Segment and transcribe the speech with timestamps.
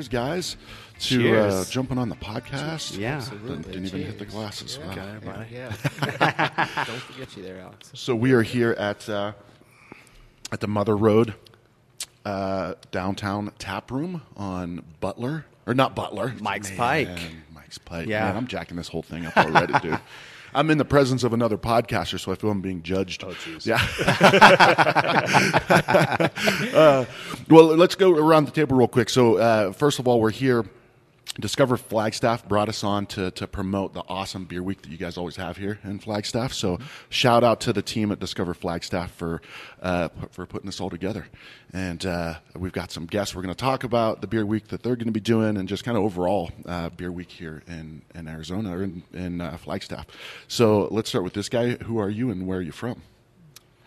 [0.00, 0.56] cheers, guys,
[1.00, 1.70] to uh, Cheers.
[1.70, 2.98] jumping on the podcast.
[2.98, 3.22] Yeah.
[3.30, 4.78] Didn't, didn't even hit the glasses.
[4.78, 4.92] Wow.
[4.92, 5.46] Okay, buddy.
[5.52, 5.68] Yeah.
[6.86, 7.90] Don't forget you there, Alex.
[7.94, 9.32] So we are here at uh,
[10.52, 11.34] at the Mother Road
[12.24, 17.18] uh, downtown tap room on Butler or not Butler, Mike's Man, Pike.
[17.54, 18.08] Mike's Pike.
[18.08, 18.24] Yeah.
[18.26, 20.00] Man, I'm jacking this whole thing up already, dude.
[20.54, 23.24] I'm in the presence of another podcaster, so I feel I'm being judged.
[23.24, 23.66] Oh, jeez.
[23.66, 23.80] Yeah.
[26.74, 27.04] uh,
[27.48, 29.08] well, let's go around the table real quick.
[29.10, 30.64] So, uh, first of all, we're here.
[31.38, 35.16] Discover Flagstaff brought us on to, to promote the awesome beer week that you guys
[35.16, 36.52] always have here in Flagstaff.
[36.52, 39.40] So, shout out to the team at Discover Flagstaff for
[39.80, 41.28] uh, for putting this all together.
[41.72, 43.34] And uh, we've got some guests.
[43.34, 45.68] We're going to talk about the beer week that they're going to be doing, and
[45.68, 49.56] just kind of overall uh, beer week here in, in Arizona or in, in uh,
[49.56, 50.06] Flagstaff.
[50.48, 51.76] So, let's start with this guy.
[51.76, 53.02] Who are you, and where are you from?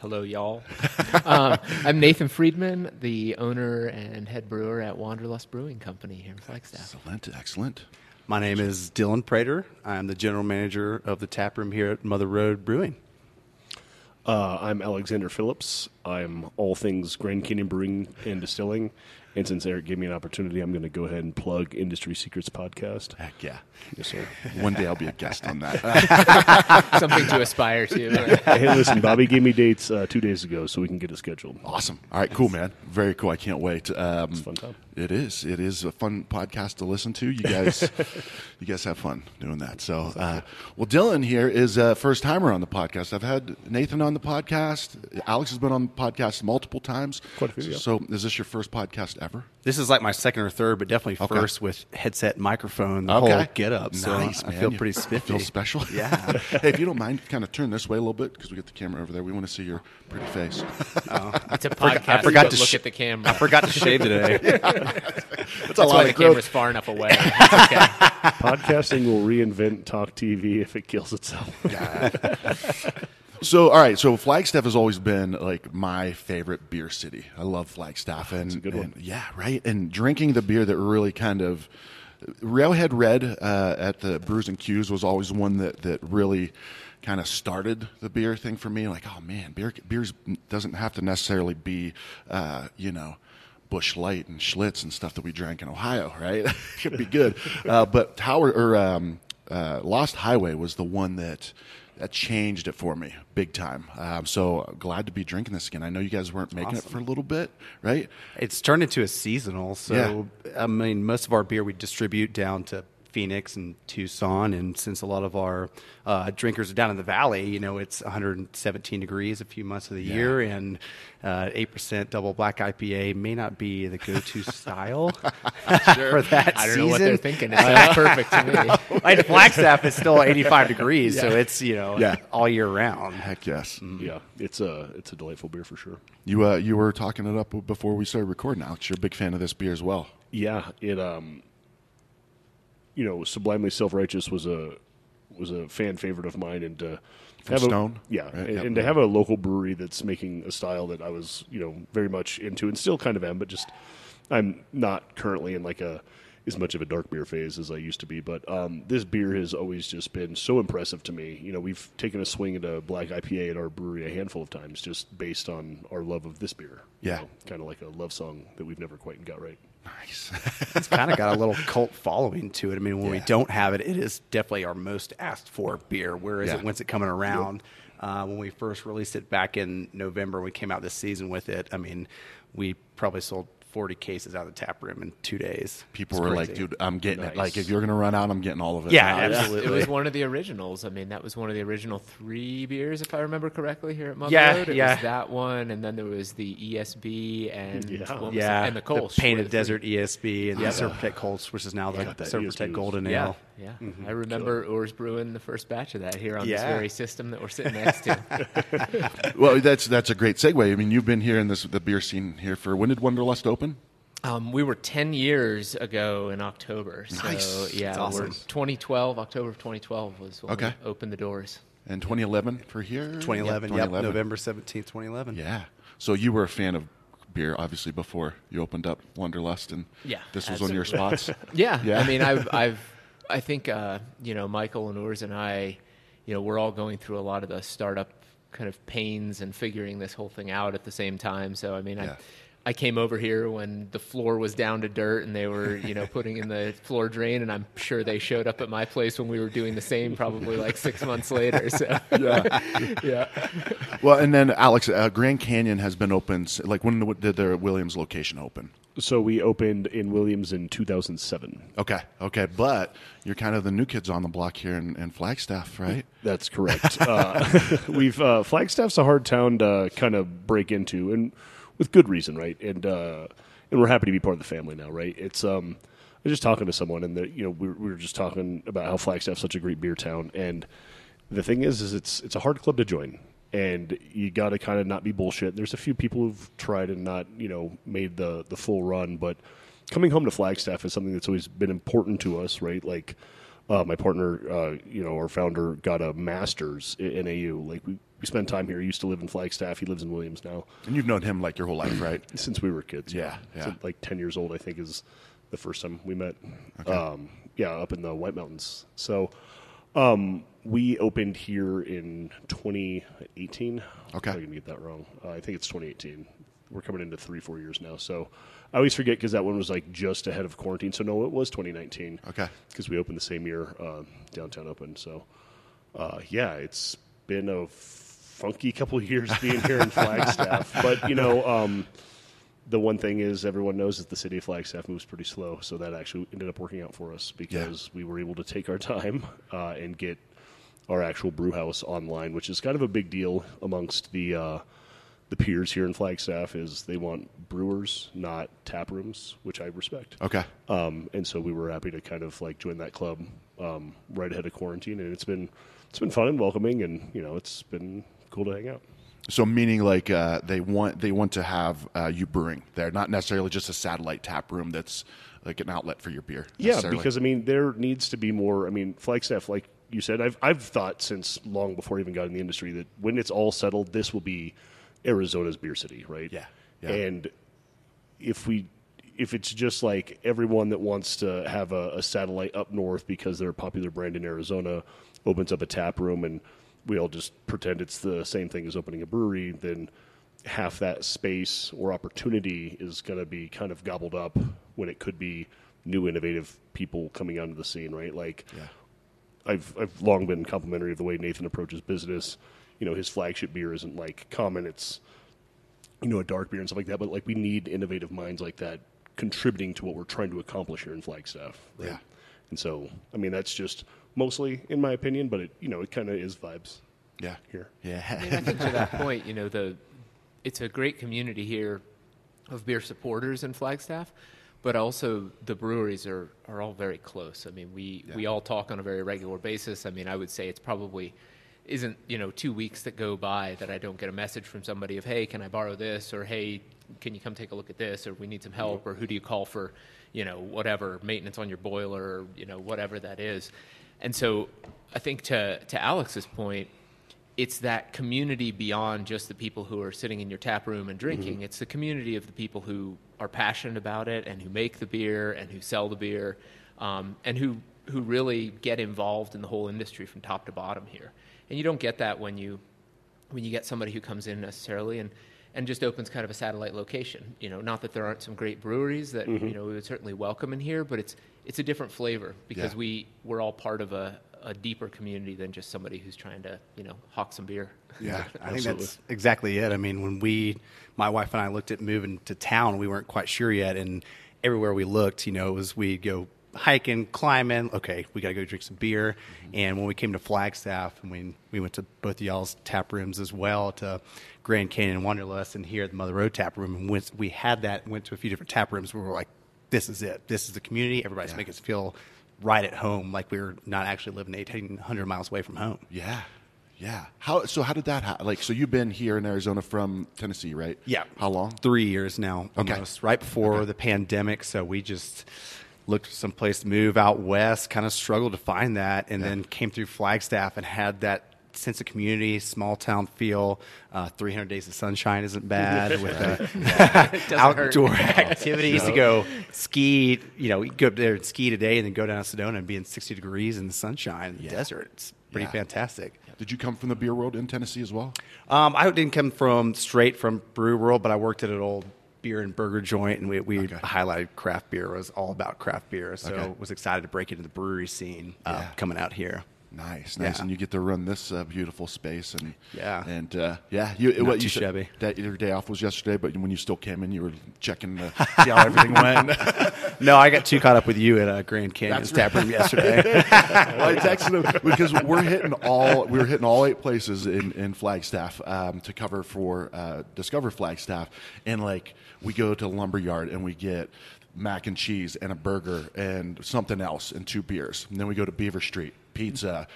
[0.03, 0.61] Hello, y'all.
[1.23, 6.39] um, I'm Nathan Friedman, the owner and head brewer at Wanderlust Brewing Company here in
[6.39, 6.93] Flagstaff.
[6.93, 7.85] Excellent, excellent.
[8.27, 9.65] My name is Dylan Prater.
[9.85, 12.97] I'm the general manager of the tap room here at Mother Road Brewing.
[14.25, 15.87] Uh, I'm Alexander Phillips.
[16.03, 18.91] I'm all things Grand Canyon Brewing and Distilling.
[19.35, 22.13] And since Eric gave me an opportunity, I'm going to go ahead and plug Industry
[22.13, 23.13] Secrets podcast.
[23.15, 23.57] Heck yeah.
[23.97, 24.27] Yes, sir.
[24.59, 25.79] One day I'll be a guest on that.
[26.99, 28.37] Something to aspire to.
[28.45, 31.17] hey, listen, Bobby gave me dates uh, two days ago, so we can get it
[31.17, 31.59] scheduled.
[31.65, 31.99] awesome.
[32.11, 32.71] All right, cool, man.
[32.85, 33.31] Very cool.
[33.31, 33.89] I can't wait.
[33.89, 34.75] Um, It's a fun time.
[34.95, 35.43] It is.
[35.43, 37.27] It is a fun podcast to listen to.
[37.31, 37.89] You guys,
[38.59, 39.81] you guys have fun doing that.
[39.81, 40.41] So, uh,
[40.77, 43.11] well, Dylan here is a first timer on the podcast.
[43.11, 44.97] I've had Nathan on the podcast.
[45.25, 47.23] Alex has been on the podcast multiple times.
[47.37, 47.77] Quite a few, yeah.
[47.77, 49.45] So, is this your first podcast ever?
[49.63, 51.39] This is like my second or third, but definitely Okay.
[51.39, 53.31] first with headset microphone, the Okay.
[53.31, 53.95] whole get up.
[53.95, 54.59] So Nice, I man.
[54.59, 55.27] feel pretty spiffy.
[55.33, 55.83] Feel special.
[55.93, 56.37] Yeah.
[56.61, 58.55] hey, if you don't mind, kind of turn this way a little bit because we
[58.57, 59.23] get the camera over there.
[59.23, 60.63] We want to see your pretty face.
[61.09, 61.31] Oh.
[61.53, 62.09] It's a podcast.
[62.09, 63.29] I forgot but to look sh- at the camera.
[63.29, 64.37] I forgot to shave today.
[64.37, 67.09] That's, That's why the camera's far enough away.
[67.11, 67.75] Okay.
[68.43, 71.49] Podcasting will reinvent talk TV if it kills itself.
[73.43, 73.99] So, all right.
[73.99, 77.25] So, Flagstaff has always been like my favorite beer city.
[77.37, 78.93] I love Flagstaff, and, a good one.
[78.95, 79.61] and- yeah, right.
[79.65, 81.67] And drinking the beer that really kind of
[82.41, 86.53] Railhead Red uh, at the Brews and Q's was always one that that really
[87.01, 88.87] kind of started the beer thing for me.
[88.87, 90.13] Like, oh man, beer beers
[90.49, 91.93] doesn't have to necessarily be,
[92.29, 93.17] uh, you know.
[93.69, 96.45] Busch Light and Schlitz and stuff that we drank in Ohio, right?
[96.45, 97.33] it could be good,
[97.67, 101.53] uh, but Tower or um, uh, Lost Highway was the one that
[101.97, 103.85] that changed it for me big time.
[103.97, 105.83] Um, so glad to be drinking this again.
[105.83, 108.09] I know you guys weren't making it for a little bit, right?
[108.37, 109.75] It's turned into a seasonal.
[109.75, 110.27] So,
[110.57, 114.53] I mean, most of our beer we distribute down to Phoenix and Tucson.
[114.53, 115.69] And since a lot of our
[116.05, 119.89] uh, drinkers are down in the valley, you know, it's 117 degrees a few months
[119.89, 120.41] of the year.
[120.41, 120.79] And
[121.23, 126.57] uh, 8% double black IPA may not be the go to style for that season.
[126.57, 126.79] I don't season.
[126.79, 127.53] know what they're thinking.
[127.53, 128.43] It sounds perfect to
[128.89, 128.99] me.
[129.03, 132.15] Like Flagstaff is still 85 degrees, so it's, you know, Yeah.
[132.31, 133.15] all year round.
[133.15, 133.79] Heck yes.
[133.99, 135.97] yeah, it's a it's a delightful beer for sure.
[136.25, 138.89] You uh, you were talking it up before we started recording, Alex.
[138.89, 140.07] You're a big fan of this beer as well.
[140.31, 141.43] Yeah, it um,
[142.95, 144.73] you know, sublimely self righteous was a
[145.37, 146.97] was a fan favorite of mine, and uh,
[147.43, 147.99] From have Stone?
[148.09, 148.65] a, yeah, Right, and, yep.
[148.65, 151.75] and to have a local brewery that's making a style that I was you know
[151.93, 153.69] very much into, and still kind of am, but just
[154.29, 156.01] I'm not currently in like a
[156.45, 158.19] as much of a dark beer phase as I used to be.
[158.19, 161.39] But um, this beer has always just been so impressive to me.
[161.41, 164.41] You know, we've taken a swing at a black IPA at our brewery a handful
[164.41, 166.81] of times, just based on our love of this beer.
[167.01, 167.21] Yeah.
[167.45, 169.57] kind of like a love song that we've never quite got right.
[169.85, 170.31] Nice.
[170.75, 172.75] it's kind of got a little cult following to it.
[172.75, 176.15] I mean, when we don't have it, it is definitely our most asked for beer.
[176.15, 176.57] Where is Yeah.
[176.59, 176.63] it?
[176.63, 177.63] When's it coming around?
[177.99, 181.47] Uh, when we first released it back in November, we came out this season with
[181.49, 181.67] it.
[181.71, 182.07] I mean,
[182.53, 185.83] we probably sold 40 cases out of the tap room in two days.
[185.93, 187.35] People It's were like, "Dude, I'm getting it.
[187.35, 189.65] Like, if you're gonna run out, I'm getting all of it." Yeah, now." absolutely.
[189.65, 190.85] It was one of the originals.
[190.85, 194.11] I mean, that was one of the original three beers, if I remember correctly, here
[194.11, 194.69] at Mother Yeah, Road.
[194.69, 194.93] It yeah.
[194.93, 198.29] was that one, and then there was the ESB and Yeah.
[198.31, 198.67] yeah, it?
[198.67, 199.17] and the Kolsch.
[199.17, 199.59] Painted were the three.
[199.59, 200.69] Desert ESB and Yeah.
[200.69, 203.37] the Serpentec Kolsch, which is now the God, that Serpentec ESB was- Golden Yeah, Ale.
[203.59, 203.71] yeah.
[203.81, 204.05] Mm-hmm.
[204.07, 207.41] I remember Urs brewing the first batch of that here on this very system that
[207.41, 208.19] we're sitting next to.
[209.35, 210.71] Well, that's that's a great segue.
[210.71, 213.47] I mean, you've been here in this the beer scene here for when did Wanderlust
[213.47, 213.62] open?
[214.25, 217.05] Um, we were 10 years ago in October.
[217.09, 217.73] So, Nice.
[217.73, 218.25] yeah, That's awesome.
[218.27, 220.73] we're 2012, October of 2012 was when Okay.
[220.81, 221.59] we opened the doors.
[221.87, 223.11] And 2011 for here.
[223.19, 224.09] 2011, Yeah, yep, 2011.
[224.09, 225.35] November 17th, 2011.
[225.35, 225.65] Yeah.
[225.97, 226.85] So you were a fan of
[227.33, 231.29] beer, obviously, before you opened up Wanderlust, and Yeah, this was one of your spots.
[231.53, 231.99] Yeah, Yeah.
[231.99, 232.79] I mean, I've, I've,
[233.29, 235.77] I think, uh, you know, Michael and Urs and I,
[236.25, 238.09] you know, we're all going through a lot of the startup
[238.53, 241.55] kind of pains and figuring this whole thing out at the same time.
[241.55, 242.11] So, I mean, Yeah.
[242.13, 242.17] I,
[242.65, 245.93] I came over here when the floor was down to dirt and they were, you
[245.93, 249.19] know, putting in the floor drain, and I'm sure they showed up at my place
[249.19, 251.69] when we were doing the same, probably like six months later.
[251.69, 253.27] So, yeah, yeah.
[254.01, 256.47] Well, and then Alex, uh, Grand Canyon has been open.
[256.63, 258.69] Like when did the Williams location open?
[258.99, 261.73] So we opened in Williams in 2007.
[261.79, 265.09] Okay, okay, but you're kind of the new kids on the block here in, in
[265.09, 266.05] Flagstaff, right?
[266.21, 267.01] That's correct.
[267.01, 271.31] uh, we've uh, Flagstaff's a hard town to kind of break into, and
[271.77, 272.59] with good reason, right?
[272.61, 273.27] And uh,
[273.71, 275.15] and we're happy to be part of the family now, right?
[275.17, 277.89] It's um, I was just talking to someone, and the, you know we were, we
[277.91, 280.65] were just talking about how Flagstaff's such a great beer town, and
[281.31, 283.19] the thing is, is it's it's a hard club to join,
[283.51, 285.55] and you got to kind of not be bullshit.
[285.55, 289.17] There's a few people who've tried and not you know made the the full run,
[289.17, 289.37] but
[289.91, 292.83] coming home to Flagstaff is something that's always been important to us, right?
[292.83, 293.15] Like
[293.69, 297.57] uh, my partner, uh, you know, our founder got a master's i- in AU.
[297.59, 298.79] Like we, we spend time here.
[298.79, 299.79] He used to live in Flagstaff.
[299.79, 302.23] He lives in Williams now And you've known him like your whole life, right?
[302.39, 303.13] since we were kids.
[303.13, 303.73] Yeah, So, yeah.
[303.83, 305.03] like ten years old, I think is
[305.51, 306.35] the first time we met.
[306.87, 307.27] Um,
[307.57, 308.85] yeah, up in the White Mountains.
[308.95, 309.29] So
[309.93, 313.83] um, we opened here in 2018.
[314.15, 314.31] Okay.
[314.31, 315.05] I'm gonna get that wrong.
[315.23, 316.25] Uh, I think it's 2018.
[316.71, 317.97] We're coming into three, four years now.
[317.97, 318.29] So
[318.73, 320.93] I always forget because that one was like just ahead of quarantine.
[320.93, 322.21] So no, it was 2019.
[322.29, 322.47] Okay.
[322.69, 324.95] Because we opened the same year uh, downtown open.
[324.95, 325.25] So
[325.93, 326.95] uh, yeah, it's
[327.27, 327.67] been a
[328.43, 330.73] funky couple of years being here in Flagstaff.
[330.81, 331.87] But you know, um,
[332.69, 335.77] the one thing is everyone knows that the city of Flagstaff moves pretty slow, so
[335.77, 338.77] that actually ended up working out for us because we were able to take our
[338.77, 340.17] time uh, and get
[340.89, 344.59] our actual brew house online, which is kind of a big deal amongst the uh,
[345.29, 346.53] the peers here in Flagstaff.
[346.53, 350.17] Is they want brewers, not tap rooms, which I respect.
[350.21, 350.43] Okay.
[350.67, 353.19] Um, and so we were happy to kind of like join that club
[353.57, 355.47] um, right ahead of quarantine, and it's been
[355.89, 358.03] it's been fun and welcoming, and you know it's been
[358.33, 358.81] cool to hang out.
[359.29, 363.09] So meaning like uh, they want they want to have uh, you brewing there, not
[363.09, 365.05] necessarily just a satellite tap room that's
[365.45, 366.47] like an outlet for your beer.
[366.57, 368.67] Yeah, because I mean there needs to be more.
[368.67, 372.27] I mean Flagstaff, like you said, I've I've thought since long before I even got
[372.27, 374.55] in the industry that when it's all settled, this will be
[375.05, 376.31] Arizona's beer city, right?
[376.31, 376.45] Yeah,
[376.81, 376.89] yeah.
[376.89, 377.29] And
[378.19, 378.67] if we
[379.17, 383.39] if it's just like everyone that wants to have a, a satellite up north because
[383.39, 384.83] they're a popular brand in Arizona
[385.25, 386.41] opens up a tap room and
[386.85, 389.89] we all just pretend it's the same thing as opening a brewery, then
[390.45, 394.37] half that space or opportunity is going to be kind of gobbled up
[394.75, 395.47] when it could be
[395.85, 398.13] new innovative people coming onto the scene, right?
[398.13, 398.67] Like Yeah.
[399.45, 402.37] I've I've long been complimentary of the way Nathan approaches business.
[402.79, 405.01] You know, his flagship beer isn't like common; it's
[406.01, 406.97] you know a dark beer and stuff like that.
[406.99, 408.79] But like we need innovative minds like that
[409.15, 411.59] contributing to what we're trying to accomplish here in Flagstaff.
[411.77, 411.89] Right?
[411.89, 411.97] Yeah.
[412.49, 413.83] And so, I mean, that's just
[414.15, 416.79] mostly in my opinion, but it you know it kind of is vibes
[417.23, 417.69] yeah, here.
[417.83, 418.03] Yeah.
[418.09, 419.75] I yeah, think to that point, you know, the
[420.43, 421.81] it's a great community here
[422.49, 424.11] of beer supporters in Flagstaff,
[424.61, 427.47] but also the breweries are, are all very close.
[427.47, 429.85] I mean, we, we all talk on a very regular basis.
[429.85, 431.13] I mean, I would say it's probably
[431.65, 434.63] isn't you know two weeks that go by that I don't get a message from
[434.63, 436.61] somebody of hey, can I borrow this or hey,
[436.99, 439.07] can you come take a look at this or we need some help or who
[439.07, 439.71] do you call for
[440.11, 443.51] you know whatever maintenance on your boiler or you know whatever that is.
[444.03, 444.49] And so
[444.93, 446.67] I think to to Alex's point,
[447.35, 450.99] it's that community beyond just the people who are sitting in your tap room and
[450.99, 451.41] drinking.
[451.41, 454.85] It's the community of the people who are passionate about it and who make the
[454.85, 456.37] beer and who sell the beer,
[456.77, 457.57] um, and who
[457.89, 461.11] who really get involved in the whole industry from top to bottom here.
[461.49, 462.59] And you don't get that when you
[463.31, 465.09] when you get somebody who comes in necessarily and
[465.55, 467.35] and just opens kind of a satellite location.
[467.39, 469.47] You know, not that there aren't some great breweries that mm-hmm.
[469.47, 472.73] you know we would certainly welcome in here, but it's it's a different flavor because
[472.73, 472.77] Yeah.
[472.77, 476.59] we we're all part of a, a deeper community than just somebody who's trying to
[476.75, 477.71] you know hawk some beer.
[477.99, 478.23] yeah.
[478.41, 479.71] I think that's exactly it.
[479.71, 480.57] I mean, when we,
[480.97, 483.75] my wife and I looked at moving to town, we weren't quite sure yet.
[483.77, 484.03] And
[484.43, 487.69] everywhere we looked, you know, it was we'd go hiking, climbing.
[487.73, 489.15] Okay, we got to go drink some beer.
[489.53, 492.91] And when we came to Flagstaff, and we, we went to both of y'all's tap
[492.93, 494.01] rooms as well, to
[494.43, 496.75] Grand Canyon Wanderlust, and here at the Mother Road tap room.
[496.75, 499.15] And once we had that, went to a few different tap rooms, where we were
[499.15, 499.29] like,
[499.69, 500.27] this is it.
[500.27, 501.03] This is the community.
[501.03, 501.95] Everybody's making us feel
[502.41, 505.79] right at home, like we were not actually living 1,800 miles away from home.
[505.89, 506.21] Yeah,
[506.77, 507.05] yeah.
[507.19, 507.61] How so?
[507.63, 508.25] How did that happen?
[508.25, 510.77] Like, so you've been here in Arizona from Tennessee, right?
[510.85, 511.03] Yeah.
[511.17, 511.51] How long?
[511.51, 512.73] Three years now, Okay.
[512.73, 513.01] almost.
[513.01, 514.43] Right before the pandemic.
[514.43, 515.25] So we just
[515.87, 519.21] looked for some place to move out west, kind of struggled to find that, and
[519.23, 521.23] then came through Flagstaff and had that
[521.55, 523.59] sense of community, small town feel.
[523.91, 530.19] Uh, 300 Days of Sunshine isn't bad with uh, outdoor activities to go ski.
[530.37, 532.57] You know, you go up there and ski today and then go down to Sedona
[532.57, 534.89] and be in 60 degrees in the sunshine in the desert.
[534.93, 535.51] It's pretty Yeah.
[535.51, 536.19] fantastic.
[536.39, 538.13] Did you come from the beer world in Tennessee as well?
[538.49, 541.85] Um, I didn't come from straight from Brew World, but I worked at an old
[542.23, 544.95] beer and burger joint, and we, we highlighted craft beer.
[544.95, 546.53] It was all about craft beer, so Okay.
[546.57, 548.67] was excited to break into the brewery scene uh, Yeah.
[548.75, 549.43] coming out here.
[549.75, 550.41] Nice, nice, Yeah.
[550.43, 553.03] and you get to run this uh, beautiful space, and Yeah.
[553.07, 554.87] and uh, yeah, you, Not what too you shabby.
[554.99, 557.97] That your day off was yesterday, but when you still came in, you were checking
[557.97, 558.09] to
[558.43, 559.31] see how everything went.
[559.99, 562.99] No, I got too caught up with you at uh, Grand Canyon's tap room yesterday.
[563.31, 567.73] I texted him because we're hitting all we were hitting all eight places in in
[567.73, 571.09] Flagstaff um, to cover for uh, Discover Flagstaff,
[571.45, 573.89] and like we go to Lumberyard and we get
[574.35, 578.15] mac and cheese and a burger and something else and two beers, and then we
[578.15, 578.93] go to Beaver Street.
[579.13, 579.67] Pizza,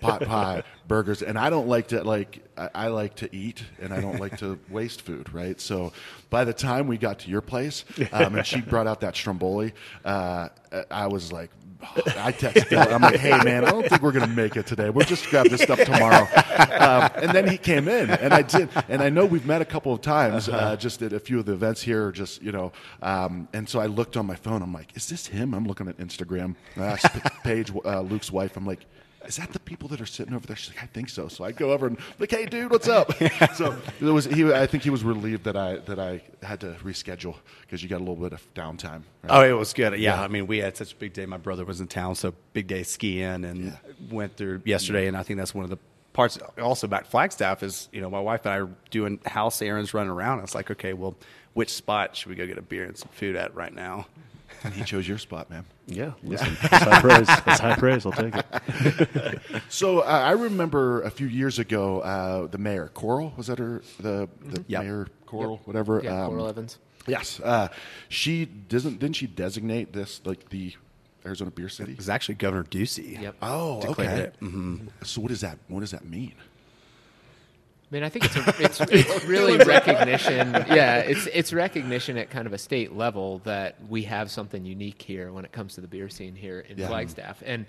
[0.00, 2.42] pot pie, burgers, and I don't like to like.
[2.56, 5.60] I, I like to eat, and I don't like to waste food, right?
[5.60, 5.92] So,
[6.30, 9.74] by the time we got to your place, um, and she brought out that stromboli,
[10.02, 10.48] uh,
[10.90, 11.50] I was like,
[11.82, 12.94] I texted him.
[12.94, 14.90] I'm like, hey, man, I don't think we're going to make it today.
[14.90, 16.26] We'll just grab this stuff tomorrow.
[16.78, 18.68] Um, and then he came in, and I did.
[18.88, 21.46] And I know we've met a couple of times uh, just at a few of
[21.46, 22.72] the events here, just, you know.
[23.02, 24.62] Um, and so I looked on my phone.
[24.62, 25.54] I'm like, is this him?
[25.54, 26.54] I'm looking at Instagram.
[26.76, 27.06] I asked
[27.42, 28.86] Paige, uh, Luke's wife, I'm like,
[29.26, 30.56] is that the people that are sitting over there?
[30.56, 31.28] She's like, I think so.
[31.28, 33.12] So I go over and like, hey, dude, what's up?
[33.54, 34.24] so it was.
[34.26, 37.88] He, I think he was relieved that I that I had to reschedule because you
[37.88, 39.02] got a little bit of downtime.
[39.22, 39.30] right?
[39.30, 39.92] Oh, it was good.
[39.94, 40.22] Yeah, Yeah.
[40.22, 41.26] I mean, we had such a big day.
[41.26, 43.76] My brother was in town, so big day skiing, and
[44.10, 45.06] went through yesterday.
[45.06, 45.78] And I think that's one of the
[46.12, 46.38] parts.
[46.60, 50.10] Also, about Flagstaff is you know my wife and I are doing house errands, running
[50.12, 50.40] around.
[50.40, 51.16] It's like, okay, well,
[51.54, 54.06] which spot should we go get a beer and some food at right now?
[54.64, 55.64] And he chose your spot, man.
[55.86, 57.26] Yeah, listen, that's high praise.
[57.26, 58.06] That's high praise.
[58.06, 59.40] I'll take it.
[59.68, 63.82] So uh, I remember a few years ago, uh, the mayor Coral was that her
[64.00, 64.82] the the Yep.
[64.82, 66.00] mayor Coral whatever.
[66.02, 66.78] Yeah, um, Coral Evans.
[67.06, 67.68] Yes, uh,
[68.08, 68.98] she doesn't.
[68.98, 70.74] Didn't she designate this like the
[71.24, 71.92] Arizona Beer City?
[71.92, 73.20] It was actually Governor Ducey.
[73.20, 73.36] Yep.
[73.42, 74.04] Oh, okay.
[74.06, 74.36] it.
[74.40, 74.88] Mm-hmm.
[75.04, 76.34] So what does that what does that mean?
[77.90, 80.52] I mean, I think it's a, it's, it's really recognition.
[80.52, 85.00] Yeah, it's it's recognition at kind of a state level that we have something unique
[85.02, 86.88] here when it comes to the beer scene here in Yeah.
[86.88, 87.64] Flagstaff, and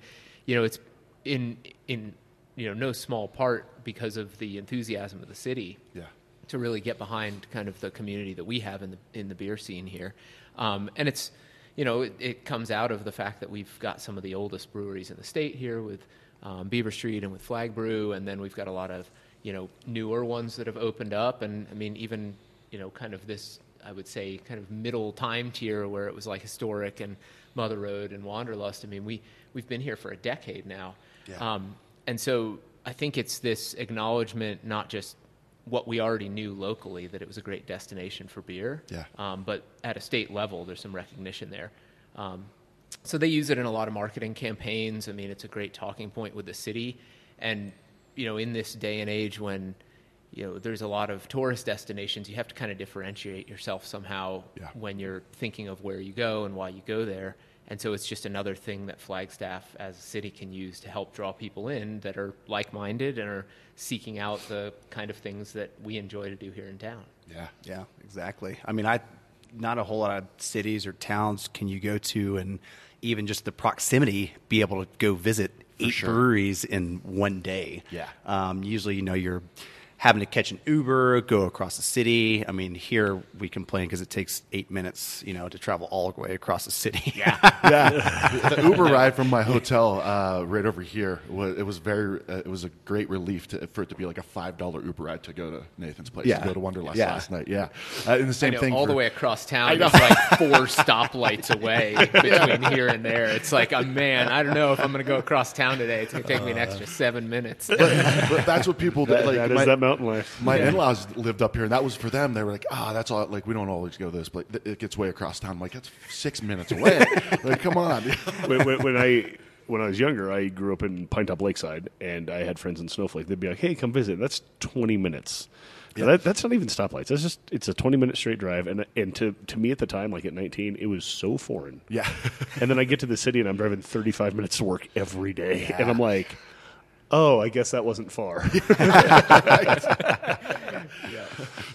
[0.46, 0.80] you know, it's
[1.24, 1.58] in
[1.88, 2.14] in
[2.56, 6.04] you know no small part because of the enthusiasm of the city Yeah.
[6.48, 9.36] to really get behind kind of the community that we have in the in the
[9.36, 10.16] beer scene here,
[10.58, 11.30] um, and it's
[11.76, 14.34] you know it, it comes out of the fact that we've got some of the
[14.34, 16.02] oldest breweries in the state here with
[16.42, 19.08] um, Beaver Street and with Flag Brew, and then we've got a lot of
[19.48, 22.36] you know newer ones that have opened up, and I mean even
[22.70, 26.14] you know kind of this I would say kind of middle time tier where it
[26.14, 27.16] was like historic and
[27.56, 28.84] Mother Road and Wanderlust.
[28.84, 29.22] I mean we
[29.54, 30.96] we've been here for a decade now.
[31.30, 31.38] Yeah.
[31.54, 31.76] Um,
[32.08, 35.16] and so I think it's this acknowledgement, not just
[35.64, 39.04] what we already knew locally, that it was a great destination for beer, Yeah.
[39.18, 41.72] um, but at a state level, there's some recognition there.
[42.16, 42.46] Um,
[43.04, 45.10] so they use it in a lot of marketing campaigns.
[45.10, 46.98] I mean, it's a great talking point with the city.
[47.40, 47.74] And,
[48.18, 49.76] you know, in this day and age when,
[50.32, 53.86] you know, there's a lot of tourist destinations, you have to kind of differentiate yourself
[53.86, 54.70] somehow Yeah.
[54.74, 57.36] when you're thinking of where you go and why you go there.
[57.70, 61.14] And so it's just another thing that Flagstaff as a city can use to help
[61.14, 63.46] draw people in that are like minded and are
[63.76, 67.04] seeking out the kind of things that we enjoy to do here in town.
[67.30, 67.48] Yeah.
[67.64, 68.58] Yeah, exactly.
[68.66, 69.00] I mean, I
[69.54, 72.60] not a whole lot of cities or towns can you go to, and
[73.02, 76.10] even just the proximity, be able to go visit eight sure.
[76.10, 77.84] breweries in one day.
[77.92, 78.08] Yeah.
[78.26, 79.44] Um, usually, you know, you're
[80.00, 82.48] having to catch an Uber, go across the city.
[82.48, 86.12] I mean, here we complain because it takes eight minutes, you know, to travel all
[86.12, 87.14] the way across the city.
[87.16, 87.36] Yeah.
[87.64, 92.20] yeah, the Uber ride from my hotel uh, right over here was it was very
[92.30, 94.84] uh, it was a great relief to, for it to be like a five dollar
[94.84, 96.40] Uber ride to go to Nathan's place Yeah.
[96.40, 97.14] to go to Wanderlust Yeah.
[97.14, 97.48] last night.
[97.48, 97.70] Yeah,
[98.08, 99.82] uh, and the same know, thing all for- the way across town.
[99.82, 103.26] It's like four stoplights away between here and there.
[103.30, 106.04] It's like, oh, man, I don't know if I'm going to go across town today.
[106.04, 107.68] It's going to take me an extra seven minutes.
[107.68, 109.36] but that's what people that, That, like.
[109.38, 110.42] that is my, that mountain life.
[110.42, 112.34] my in-laws lived up here, and that was for them.
[112.34, 113.26] They were like, "Ah, that's all.
[113.28, 115.72] Like, we don't always go to this, but it gets way across town." I'm like,
[115.74, 117.00] that's six minutes away.
[117.44, 118.04] like, come on.
[118.46, 119.36] when, when, when I
[119.68, 123.28] when I was younger, I grew up in Pinetop-Lakeside, and I had friends in Snowflake.
[123.28, 125.50] They'd be like, "Hey, come visit." That's twenty minutes.
[125.96, 127.08] Now, That, that's not even stoplights.
[127.08, 129.88] That's just it's a twenty minute straight drive, and and to to me at the
[129.88, 131.82] time, like at nineteen, it was so foreign.
[131.90, 132.08] yeah,
[132.62, 134.88] And then I get to the city, and I'm driving thirty five minutes to work
[134.96, 136.36] every day, and I'm like,
[137.12, 138.44] "Oh, I guess that wasn't far."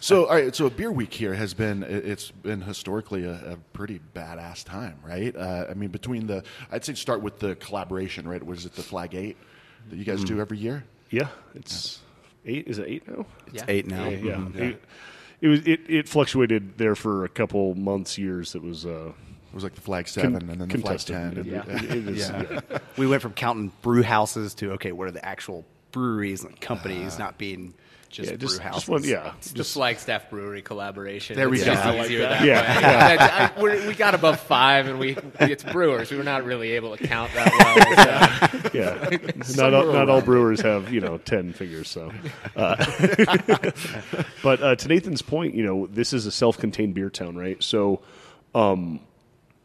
[0.00, 0.54] So, all right.
[0.54, 4.64] So, a Beer Week here has been it- it's been historically a, a pretty badass
[4.64, 5.34] time, right?
[5.34, 8.44] Uh, I mean, between the I'd say start with the collaboration, right?
[8.44, 9.36] Was it the Flag Eight
[9.90, 10.84] that you guys do every year?
[11.10, 12.00] yeah, it's
[12.46, 12.66] eight.
[12.66, 13.26] Is it eight now?
[13.52, 13.64] Yeah.
[13.68, 14.08] Eight now.
[14.08, 14.34] Yeah, yeah.
[14.36, 14.56] Mhm.
[14.60, 14.82] It,
[15.40, 18.54] it was it, it fluctuated there for a couple months, years.
[18.56, 19.12] It was uh,
[19.52, 20.98] It was like the Flag Seven con- and then the Flag.
[21.00, 21.36] Ten.
[21.36, 21.62] and- Yeah.
[21.68, 22.60] It- it is- Yeah.
[22.70, 22.78] yeah.
[22.96, 27.16] We went from counting brew houses to okay, what are the actual breweries and companies
[27.16, 27.74] Uh, not being
[28.08, 28.76] just yeah, brew just, houses.
[28.80, 31.34] just one, yeah, It's the Flagstaff Brewery collaboration.
[31.36, 31.72] There we it's go.
[31.72, 32.18] Just I like that.
[32.18, 32.82] that, Yeah, way.
[32.82, 33.50] yeah.
[33.56, 36.10] I- we're- got above five, and we it's brewers.
[36.10, 38.60] We were not really able to count that well.
[38.62, 38.70] So.
[38.74, 39.32] yeah.
[39.56, 41.88] not all, not all brewers have you know ten figures.
[41.88, 42.10] So,
[42.56, 42.76] uh,
[44.42, 47.62] but uh, to Nathan's point, you know, this is a self-contained beer town, right?
[47.62, 48.02] So,
[48.54, 49.00] um,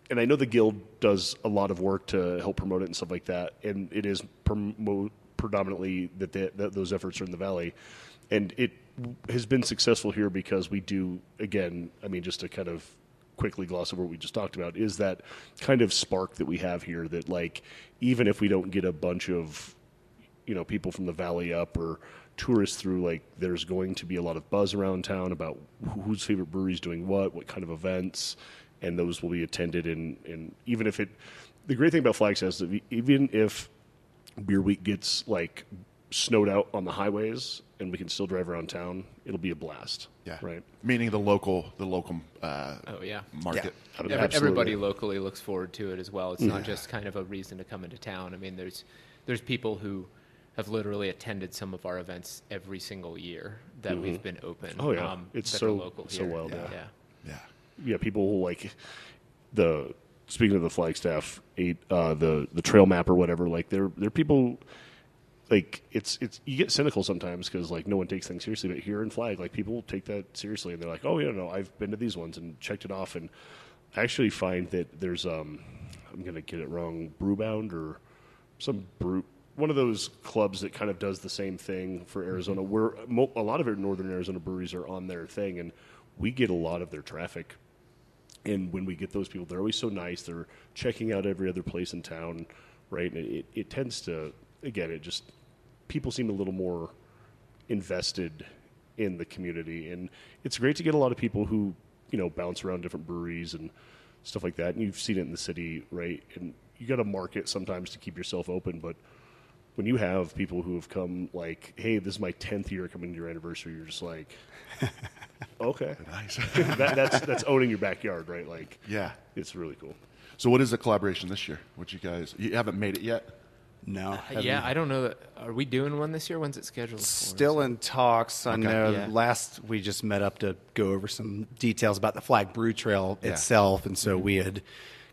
[0.09, 2.95] and I know the guild does a lot of work to help promote it and
[2.95, 4.21] stuff like that, and it is
[5.37, 7.73] predominantly that, they, that those efforts are in the valley,
[8.31, 8.71] and it
[9.29, 11.89] has been successful here because we do again.
[12.03, 12.85] I mean, just to kind of
[13.37, 15.21] quickly gloss over what we just talked about is that
[15.61, 17.61] kind of spark that we have here that like
[18.01, 19.75] even if we don't get a bunch of
[20.47, 21.99] you know people from the valley up or
[22.35, 25.57] tourists through like there's going to be a lot of buzz around town about
[26.03, 28.37] whose favorite breweries doing what what kind of events
[28.81, 31.10] and those will be attended and and even if it
[31.67, 33.69] the great thing about flagstaff is that even if
[34.46, 35.65] beer week gets like
[36.12, 39.55] snowed out on the highways and we can still drive around town it'll be a
[39.55, 40.38] blast Yeah.
[40.41, 43.22] right Meaning the local, the local uh, Oh yeah.
[43.43, 43.74] market.
[44.00, 44.38] Every- Absolutely.
[44.38, 46.31] Everybody locally looks forward to it as well.
[46.31, 48.34] It's not just kind of a reason to come into town.
[48.34, 48.86] I mean, there's
[49.25, 50.05] there's people who
[50.55, 54.75] have literally attended some of our events every single year that we've been open.
[54.79, 55.12] Oh, yeah.
[55.12, 56.34] um, It's that so- are local so here.
[56.34, 56.69] well done.
[56.72, 56.84] Yeah.
[57.27, 57.39] Yeah.
[57.84, 58.72] Yeah, people like
[59.53, 59.93] the
[60.27, 63.48] speaking of the Flagstaff eight, uh, the the trail map or whatever.
[63.48, 64.57] Like they're they're people
[65.50, 68.69] like it's it's you get cynical sometimes because like no one takes things seriously.
[68.69, 71.50] But here in Flag, like people take that seriously and they're like, oh yeah, no,
[71.50, 73.15] I've been to these ones and checked it off.
[73.15, 73.29] And
[73.96, 75.60] I actually find that there's um
[76.13, 78.00] I'm gonna get it wrong, Brewbound or
[78.60, 79.24] some brew
[79.55, 82.62] one of those clubs that kind of does the same thing for Arizona.
[82.62, 85.72] Where mo- a lot of our northern Arizona breweries are on their thing, and
[86.17, 87.55] we get a lot of their traffic
[88.46, 90.24] and when we get those people, they're always so nice.
[90.24, 92.46] They're checking out every other place in town,
[92.89, 93.12] right?
[93.12, 95.24] And it, it tends to, again, it just
[95.88, 96.89] people seem a little more
[97.70, 98.46] invested
[98.98, 100.09] in the community, and
[100.44, 101.75] it's great to get a lot of people who
[102.11, 103.70] you know bounce around different breweries and
[104.24, 104.75] stuff like that.
[104.75, 106.24] And you've seen it in the city, right?
[106.35, 108.96] And you got to market sometimes to keep yourself open, but
[109.77, 113.11] when you have people who have come like, hey, this is my tenth year coming
[113.11, 114.27] to your anniversary, you're just like,
[115.61, 116.37] okay, Nice.
[116.55, 118.48] that, that's that's owning your backyard, right?
[118.48, 119.11] Like, yeah.
[119.35, 119.94] it's really cool.
[120.37, 121.59] So what is the collaboration this year?
[121.75, 122.33] What you guys?
[122.40, 123.29] You haven't made it yet.
[123.85, 124.20] No.
[124.40, 125.03] Yeah, I don't know.
[125.03, 126.40] That, are we doing one this year?
[126.40, 127.00] When's it scheduled?
[127.00, 127.05] For?
[127.05, 128.48] Still in talks.
[128.48, 129.07] I know Yeah.
[129.09, 133.20] last we just met up to go over some details about the Flag Brew Trail
[133.22, 133.31] Yeah.
[133.31, 134.25] itself, and so mm-hmm.
[134.25, 134.61] we had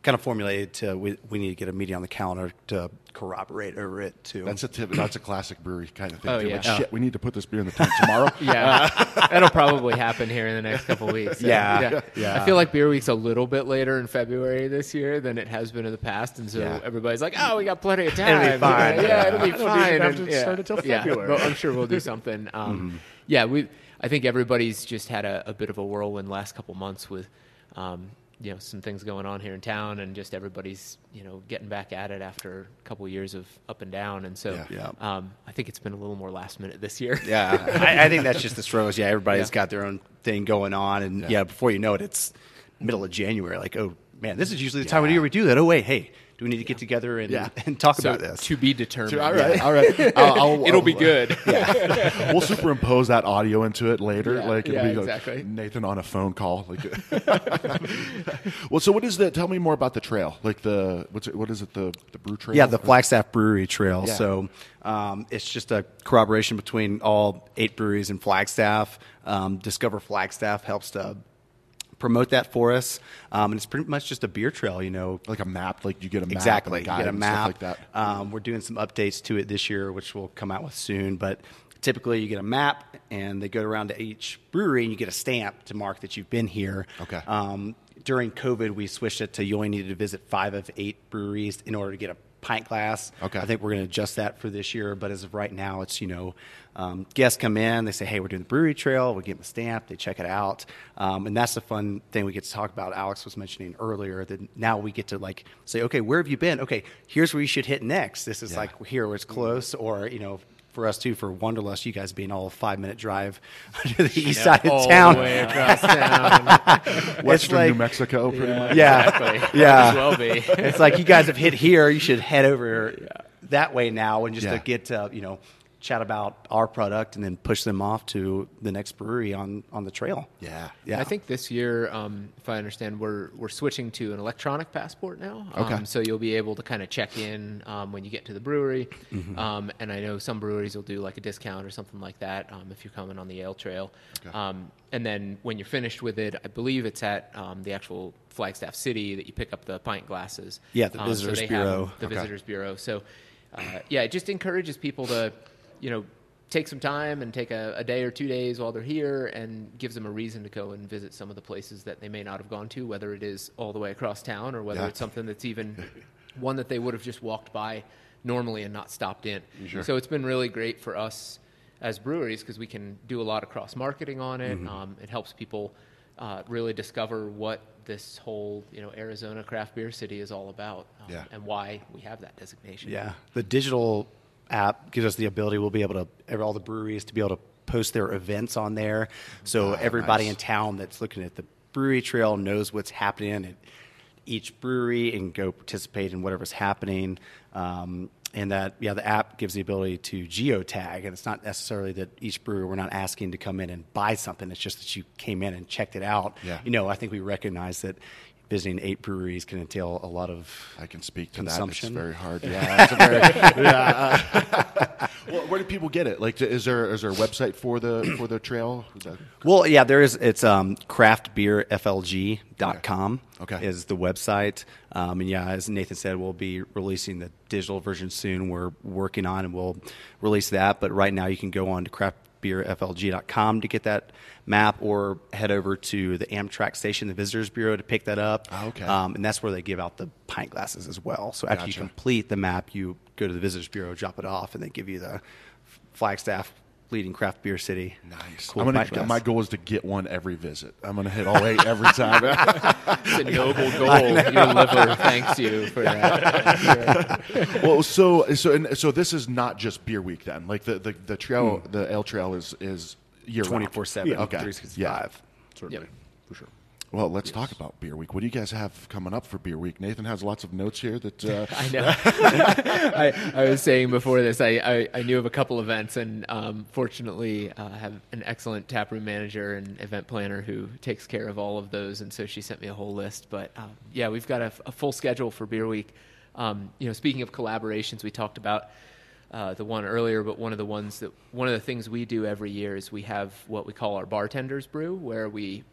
[0.05, 2.91] kind of formulated to we, we need to get a meeting on the calendar to
[3.15, 4.45] corroborate over it too.
[4.45, 6.31] That's a tip, that's a classic brewery kind of thing.
[6.31, 6.49] Oh, too.
[6.49, 6.57] yeah.
[6.57, 6.77] Like, Oh.
[6.77, 8.31] shit, we need to put this beer in the tank tomorrow.
[8.41, 8.89] Yeah,
[9.31, 11.41] that'll probably happen here in the next couple of weeks.
[11.41, 12.41] So, Yeah, yeah.
[12.41, 15.49] I feel like Beer Week's a little bit later in February this year than it
[15.49, 16.81] has been in the past, and so Yeah.
[16.85, 18.43] everybody's like, "Oh, we got plenty of time.
[18.43, 19.03] It'll be fine.
[19.03, 20.41] Yeah, it'll be I don't even fine." have And- to yeah.
[20.43, 21.29] start until Yeah, February.
[21.29, 22.49] but I'm sure we'll do something.
[22.55, 23.69] Um, Yeah, we.
[24.01, 27.29] I think everybody's just had a, a bit of a whirlwind last couple months with.
[27.75, 31.43] Um, you know some things going on here in town, and just everybody's you know
[31.49, 34.67] getting back at it after a couple years of up and down, and so Yeah.
[35.01, 35.17] Yeah.
[35.17, 37.21] Um, I think it's been a little more last minute this year.
[37.27, 37.53] yeah,
[37.99, 38.99] I, I think that's just the struggles.
[38.99, 39.55] Yeah, everybody's Yeah.
[39.55, 41.29] got their own thing going on, and Yeah.
[41.29, 41.45] yeah.
[41.45, 42.33] before you know it, it's
[42.81, 43.57] middle of January.
[43.59, 45.59] Like, oh man, this is usually the time of year we do that.
[45.59, 47.49] Oh wait, hey, do we need to get together and, Yeah.
[47.67, 48.41] and talk So about this?
[48.43, 49.21] to be determined.
[49.21, 50.13] all right, all right.
[50.17, 51.39] I'll, I'll- It'll be I'll- good.
[52.35, 54.35] We'll superimpose that audio into it later.
[54.35, 55.43] Yeah, like it'll yeah, be like exactly.
[55.45, 56.67] Nathan on a phone call.
[56.69, 56.81] Like,
[58.71, 59.31] well, so what is the?
[59.31, 60.37] Tell me more about the trail.
[60.43, 61.35] Like the what's it?
[61.35, 61.73] What is it?
[61.75, 62.57] The the brew trail.
[62.57, 64.05] Yeah, the Flagstaff Brewery Trail.
[64.07, 64.15] Yeah.
[64.15, 64.49] So
[64.83, 68.99] um, it's just a corroboration between all eight breweries in Flagstaff.
[69.25, 71.17] Um, Discover Flagstaff helps to
[72.05, 73.01] promote that for us,
[73.33, 74.83] um, and it's pretty much just a beer trail.
[74.83, 75.87] You know, like a map.
[75.87, 76.81] Like you get a map exactly.
[76.81, 77.79] You get a map like that.
[77.95, 81.17] Um, we're doing some updates to it this year, which we'll come out with soon.
[81.17, 81.41] But
[81.81, 85.09] typically, you get a map, and they go around to each brewery, and you get
[85.09, 86.87] a stamp to mark that you've been here.
[87.01, 87.23] Okay.
[87.27, 91.09] Um, during COVID, we switched it to you only needed to visit five of eight
[91.09, 93.11] breweries in order to get a pint glass.
[93.23, 93.39] Okay.
[93.39, 95.81] I think we're going to adjust that for this year, but as of right now,
[95.81, 96.35] it's you know,
[96.77, 99.43] um, guests come in, they say, "Hey, we're doing the brewery trail." We give them
[99.43, 100.65] a stamp, they check it out,
[100.97, 102.93] um, and that's the fun thing we get to talk about.
[102.93, 106.37] Alex was mentioning earlier that now we get to like say, "Okay, where have you
[106.37, 106.61] been?
[106.61, 108.25] Okay, here's where you should hit next.
[108.25, 108.59] This is Yeah.
[108.59, 110.41] like here where it's close, or you know."
[110.75, 113.41] For us too, for Wanderlust, you guys being all a five minute drive
[113.87, 115.15] to the east side of All town.
[115.15, 117.25] the way across town.
[117.25, 118.75] Western like- New Mexico, pretty much.
[118.77, 119.61] Yeah, Exactly.
[119.61, 119.73] yeah.
[119.73, 120.63] Might as well be.
[120.63, 121.89] it's like you guys have hit here.
[121.89, 122.95] You should head over
[123.51, 124.55] that way now, and just Yeah.
[124.55, 125.39] to get uh, you know
[125.85, 129.85] chat about our product and then push them off to the next brewery on, on
[129.85, 130.27] the trail.
[130.41, 130.71] Yeah.
[130.87, 130.99] Yeah.
[130.99, 135.21] I think this year, um, if I understand, we're we're switching to an electronic passport
[135.21, 135.47] now.
[135.55, 135.75] Okay.
[135.75, 138.33] Um, so you'll be able to kind of check in um, when you get to
[138.33, 139.39] the brewery, Mm-hmm.
[139.39, 142.51] um, and I know some breweries will do like a discount or something like that
[142.51, 143.93] um, if you're coming on the ale trail.
[144.33, 148.15] Um, and then when you're finished with it, I believe it's at um, the actual
[148.31, 150.61] Flagstaff City that you pick up the pint glasses.
[150.73, 151.93] Yeah, the so Visitors they Bureau.
[152.01, 152.15] The Okay.
[152.15, 152.77] Visitors Bureau.
[152.77, 153.03] So,
[153.55, 155.33] uh, yeah, it just encourages people to,
[155.81, 156.05] you know,
[156.51, 159.77] take some time and take a, a day or two days while they're here and
[159.79, 162.23] gives them a reason to go and visit some of the places that they may
[162.23, 164.87] not have gone to, whether it is all the way across town or whether Yeah.
[164.89, 165.85] it's something that's even
[166.39, 167.83] one that they would have just walked by
[168.23, 169.43] normally and not stopped in.
[169.83, 171.39] So it's been really great for us
[171.81, 174.57] as breweries because we can do a lot of cross marketing on it.
[174.57, 174.69] Mm-hmm.
[174.69, 175.75] Um, it helps people
[176.19, 180.87] uh, really discover what this whole you know Arizona craft beer city is all about
[181.03, 181.25] um, Yeah.
[181.33, 182.91] and why we have that designation.
[182.91, 184.07] Yeah, the digital
[184.51, 185.59] app gives us the ability.
[185.59, 188.75] We'll be able to all the breweries to be able to post their events on
[188.75, 189.09] there,
[189.43, 190.31] so Ah, everybody nice.
[190.33, 193.55] in town that's looking at the brewery trail knows what's happening at
[194.27, 197.19] each brewery and go participate in whatever's happening.
[197.53, 201.93] Um, and that yeah, the app gives the ability to geotag, and it's not necessarily
[201.93, 204.51] that each brewery we're not asking to come in and buy something.
[204.51, 206.37] It's just that you came in and checked it out.
[206.43, 206.59] Yeah.
[206.65, 207.97] You know, I think we recognize that
[208.51, 211.95] visiting eight breweries can entail a lot of I can speak to Consumption.
[211.95, 212.01] that.
[212.01, 212.43] It's very hard.
[212.55, 215.09] Yeah, it's very, yeah.
[215.29, 216.21] well, where do people get it?
[216.21, 218.85] Like, is there is there a website for the for the trail?
[219.45, 220.17] Well, yeah, there is.
[220.17, 223.67] It's um, craftbeerflg.com Okay.
[223.67, 224.65] is the website.
[224.93, 228.49] Um, and yeah, as Nathan said, we'll be releasing the digital version soon.
[228.49, 229.77] We're working on and we'll
[230.21, 230.81] release that.
[230.81, 231.91] But right now, you can go on to
[232.45, 234.11] craftbeerflg.com to get that
[234.47, 238.49] map or head over to the Amtrak station, the Visitors Bureau, to pick that up.
[238.53, 238.85] Oh, okay.
[238.85, 241.33] Um, and that's where they give out the pint glasses as well.
[241.33, 244.55] So after you complete the map, you go to the Visitors Bureau, drop it off,
[244.55, 245.21] and they give you the
[245.93, 246.53] Flagstaff
[246.91, 247.97] leading craft beer city.
[248.09, 248.51] nice.
[248.51, 250.75] Cool I'm gonna, pint my goal is to get one every visit.
[250.85, 252.23] I'm going to hit all eight every time.
[253.07, 254.09] It's a noble goal.
[254.33, 257.21] Your liver thanks you for that.
[257.63, 260.47] well, so so and so this is not just beer week then.
[260.47, 261.71] Like the the, the trail, Hmm.
[261.73, 264.39] the ale trail is is year twenty four seven, Yeah, okay.
[264.39, 265.21] three sixty five.
[265.55, 265.91] Certainly, Yep.
[266.29, 266.49] for sure.
[266.95, 268.15] Well, let's talk about beer week.
[268.15, 269.81] What do you guys have coming up for beer week?
[269.81, 271.25] Nathan has lots of notes here that.
[271.25, 271.93] Uh, I know.
[272.07, 276.25] I, I was saying before this, I, I, I knew of a couple events, and
[276.29, 281.37] um, fortunately, uh, have an excellent taproom manager and event planner who takes care of
[281.37, 282.01] all of those.
[282.01, 283.27] And so she sent me a whole list.
[283.29, 285.93] But um, yeah, we've got a, a full schedule for Beer Week.
[286.37, 288.67] Um, you know, speaking of collaborations, we talked about
[289.33, 292.05] uh, the one earlier, but one of the ones that one of the things we
[292.05, 295.65] do every year is we have what we call our bartenders brew, where we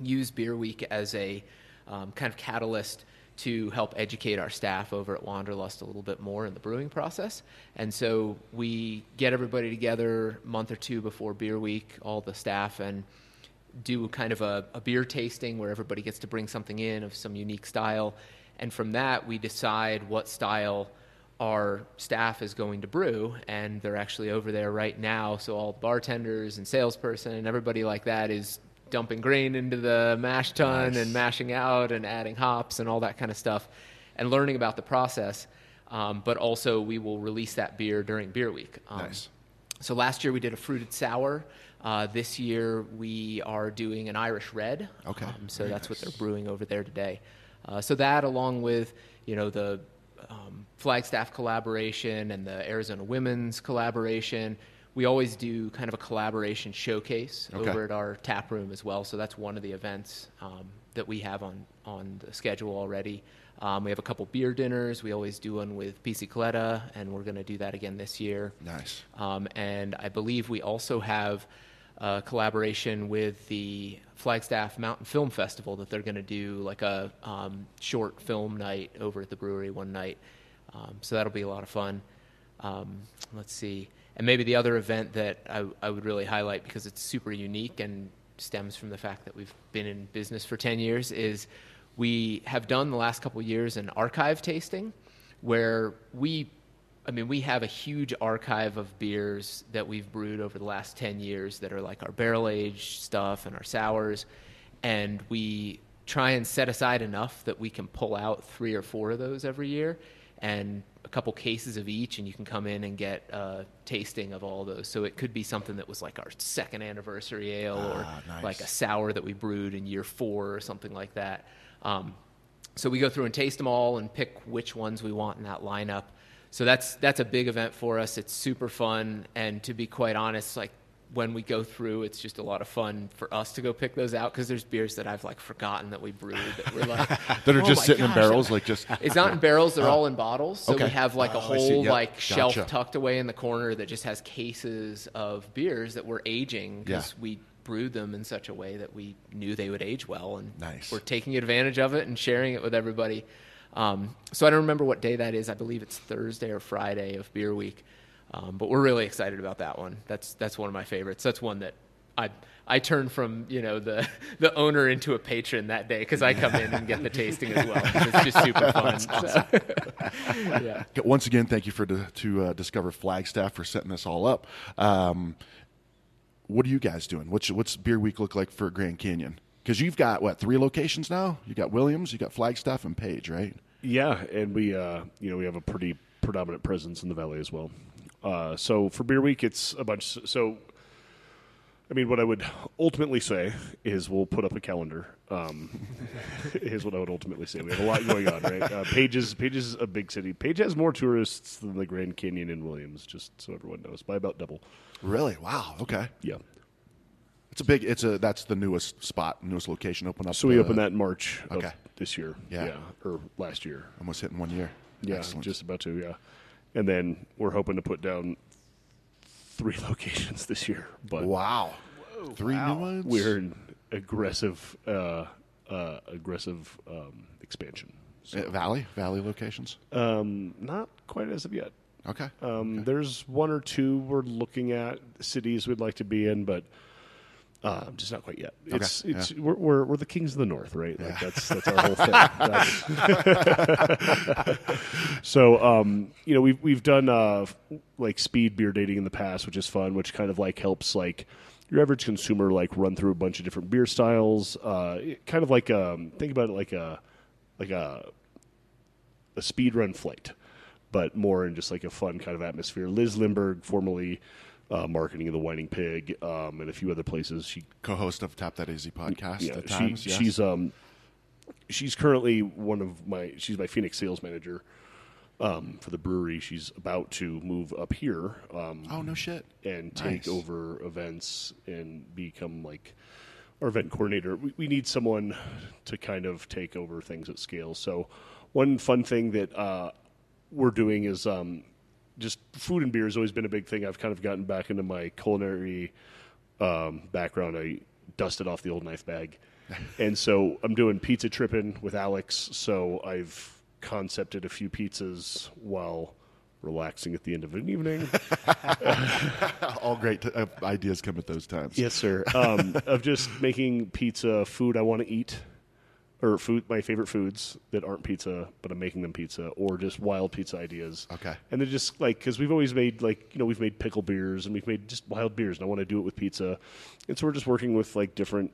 [0.00, 1.42] use Beer Week as a
[1.88, 3.04] um, kind of catalyst
[3.38, 6.88] to help educate our staff over at Wanderlust a little bit more in the brewing
[6.88, 7.42] process.
[7.76, 12.34] And so we get everybody together a month or two before Beer Week, all the
[12.34, 13.04] staff, and
[13.84, 17.14] do kind of a, a beer tasting where everybody gets to bring something in of
[17.14, 18.14] some unique style.
[18.58, 20.88] And from that, we decide what style
[21.40, 23.34] our staff is going to brew.
[23.48, 25.38] And they're actually over there right now.
[25.38, 28.60] So all bartenders and salesperson and everybody like that is
[28.92, 31.02] dumping grain into the mash tun Nice.
[31.02, 33.68] and mashing out and adding hops and all that kind of stuff
[34.14, 35.48] and learning about the process.
[35.88, 38.78] Um, but also, we will release that beer during Beer Week.
[38.88, 39.28] Um, Nice.
[39.80, 41.44] so last year we did a fruited sour.
[41.82, 44.88] Uh, this year we are doing an Irish red.
[45.06, 45.26] Okay.
[45.26, 47.20] Um, so Very that's what they're brewing over there today.
[47.66, 48.94] Uh, so that, along with
[49.26, 49.80] you know the
[50.30, 54.56] um, Flagstaff collaboration and the Arizona Women's collaboration,
[54.94, 57.70] we always do kind of a collaboration showcase Okay.
[57.70, 59.04] over at our tap room as well.
[59.04, 63.22] So that's one of the events um, that we have on on the schedule already.
[63.60, 65.02] Um, we have a couple beer dinners.
[65.02, 68.52] We always do one with Pizzicletta, and we're going to do that again this year.
[68.60, 69.02] nice.
[69.16, 71.46] Um, and I believe we also have
[71.98, 77.12] a collaboration with the Flagstaff Mountain Film Festival that they're going to do like a
[77.22, 80.18] um, short film night over at the brewery one night.
[80.74, 82.00] Um, so that'll be a lot of fun.
[82.60, 83.02] Um,
[83.32, 83.88] let's see.
[84.16, 87.80] And maybe the other event that I, I would really highlight because it's super unique
[87.80, 91.46] and stems from the fact that we've been in business for 10 years is
[91.96, 94.92] we have done the last couple years an archive tasting
[95.40, 96.50] where we
[97.04, 100.96] I mean, we have a huge archive of beers that we've brewed over the last
[100.96, 104.24] 10 years that are like our barrel aged stuff and our sours.
[104.84, 109.10] And we try and set aside enough that we can pull out three or four
[109.10, 109.98] of those every year
[110.38, 112.18] and a couple cases of each.
[112.18, 114.88] And you can come in and get a tasting of all those.
[114.88, 118.44] So it could be something that was like our second anniversary ale or Ah, nice.
[118.44, 121.46] like a sour that we brewed in year four or something like that.
[121.82, 122.14] Um,
[122.76, 125.44] so we go through and taste them all and pick which ones we want in
[125.44, 126.04] that lineup.
[126.50, 128.16] so that's that's a big event for us.
[128.18, 130.70] It's super fun, and to be quite honest, like
[131.14, 133.94] when we go through, it's just a lot of fun for us to go pick
[133.94, 137.06] those out because there's beers that I've like forgotten that we brewed that we're like
[137.44, 138.86] that are "Oh just sitting in barrels, like just.
[139.00, 140.60] It's not in barrels; they're all in bottles.
[140.60, 140.84] So okay.
[140.84, 141.90] we have like a Oh, whole Yep.
[141.92, 142.68] like shelf Gotcha.
[142.68, 147.14] tucked away in the corner that just has cases of beers that we're aging because
[147.16, 147.22] Yeah.
[147.22, 150.58] we brewed them in such a way that we knew they would age well, and
[150.58, 150.90] Nice.
[150.90, 153.24] we're taking advantage of it and sharing it with everybody.
[153.74, 155.48] Um, so I don't remember what day that is.
[155.48, 157.84] I believe it's Thursday or Friday of Beer Week,
[158.34, 159.98] um, but we're really excited about that one.
[160.06, 161.22] That's that's one of my favorites.
[161.22, 161.74] That's one that
[162.16, 162.30] I
[162.66, 164.06] I turn from you know the
[164.38, 167.52] the owner into a patron that day because I come in and get the tasting
[167.52, 167.82] as well.
[167.84, 168.92] It's just super fun.
[169.22, 169.44] So,
[170.62, 170.84] yeah.
[171.04, 174.46] Once again, thank you for to, to uh, Discover Flagstaff for setting this all up.
[174.76, 175.36] Um,
[176.48, 177.30] what are you guys doing?
[177.30, 179.38] What's what's Beer Week look like for Grand Canyon?
[179.62, 181.38] Because you've got what three locations now?
[181.46, 183.56] You got Williams, you got Flagstaff, and Page, right?
[183.80, 187.38] Yeah, and we uh, you know we have a pretty predominant presence in the valley
[187.38, 187.70] as well.
[188.22, 190.18] Uh, so for Beer Week, it's a bunch.
[190.24, 190.58] So,
[191.90, 192.44] I mean, what I would
[192.78, 193.52] ultimately say
[193.84, 195.06] is we'll put up a calendar.
[195.30, 195.86] Um,
[196.54, 197.60] is what I would ultimately say.
[197.62, 198.62] We have a lot going on, right?
[198.62, 200.32] Uh, Page is Page is a big city.
[200.32, 204.16] Page has more tourists than the Grand Canyon in Williams, just so everyone knows, by
[204.16, 204.60] about double.
[205.02, 205.36] Really?
[205.40, 205.76] Wow.
[205.80, 206.08] Okay.
[206.20, 206.36] Yeah.
[207.50, 207.84] It's a big.
[207.84, 210.06] It's a that's the newest spot, newest location.
[210.06, 210.34] Open up.
[210.34, 211.72] So we uh, opened that in March okay.
[211.96, 212.34] this year.
[212.50, 212.76] Yeah.
[213.04, 213.86] or last year.
[214.00, 214.70] almost hitting one year.
[215.02, 215.44] Yeah, Excellent.
[215.44, 215.98] just about to.
[215.98, 216.14] Yeah,
[216.74, 218.36] and then we're hoping to put down
[219.22, 220.86] three locations this year.
[221.08, 221.74] But wow.
[222.34, 223.04] Three new ones.
[223.04, 223.54] we're in
[223.90, 225.26] aggressive, uh,
[225.68, 227.92] uh, aggressive um, expansion.
[228.34, 229.78] Uh, Valley Valley locations.
[229.90, 231.72] Um, not quite as of yet.
[232.06, 232.30] Okay.
[232.40, 236.64] Um, There's one or two we're looking at cities we'd like to be in, but
[237.64, 238.54] uh, just not quite yet.
[238.66, 239.24] Okay, it's yeah.
[239.38, 240.98] we're, we're we're the kings of the north, right?
[240.98, 242.12] Like that's that's our whole thing.
[245.22, 247.46] So um, you know we've we've done uh,
[247.98, 250.96] like speed beer dating in the past, which is fun, which kind of like helps
[250.96, 251.26] like
[251.70, 254.56] your average consumer like run through a bunch of different beer styles.
[254.56, 256.98] Uh, kind of like um, think about it like a
[257.60, 258.08] like a
[259.36, 260.32] a speed run flight,
[260.90, 262.88] but more in just like a fun kind of atmosphere.
[262.88, 264.20] Liz Lindberg, formerly
[264.72, 267.44] uh, marketing of the Whining Pig, um, and a few other places.
[267.44, 270.06] She, Co-host of Tap That Easy podcast yeah, at she times.
[270.06, 270.18] yes.
[270.18, 270.72] she's um,
[271.68, 274.62] she's currently one of my she's my Phoenix sales manager
[275.40, 276.40] um, for the brewery.
[276.40, 278.36] She's about to move up here.
[278.54, 279.44] Um, oh no shit.
[279.64, 280.28] and take Nice.
[280.28, 282.94] over events and become like
[283.60, 284.36] our event coordinator.
[284.36, 285.36] We, we need someone
[285.84, 287.74] to kind of take over things at scale.
[287.74, 288.08] So,
[288.52, 289.90] one fun thing that uh,
[290.50, 291.62] we're doing is um,
[292.18, 293.84] just food and beer has always been a big thing.
[293.84, 295.92] I've kind of gotten back into my culinary
[296.60, 297.56] um, background.
[297.56, 297.80] I
[298.16, 299.38] dusted off the old knife bag.
[299.98, 302.50] and so I'm doing pizza tripping with Alex.
[302.52, 306.14] So I've concepted a few pizzas while
[306.62, 308.08] relaxing at the end of an evening.
[309.82, 311.76] All great t- uh, ideas come at those times.
[311.76, 312.24] Yes, sir.
[312.34, 315.40] Um, of just making pizza food I want to eat,
[316.22, 319.98] or food my favorite foods that aren't pizza, but I'm making them pizza, or just
[319.98, 321.08] wild pizza ideas.
[321.12, 321.36] Okay.
[321.50, 324.46] And then just like because we've always made like you know we've made pickle beers
[324.46, 326.58] and we've made just wild beers, and I want to do it with pizza,
[327.08, 328.52] and so we're just working with like different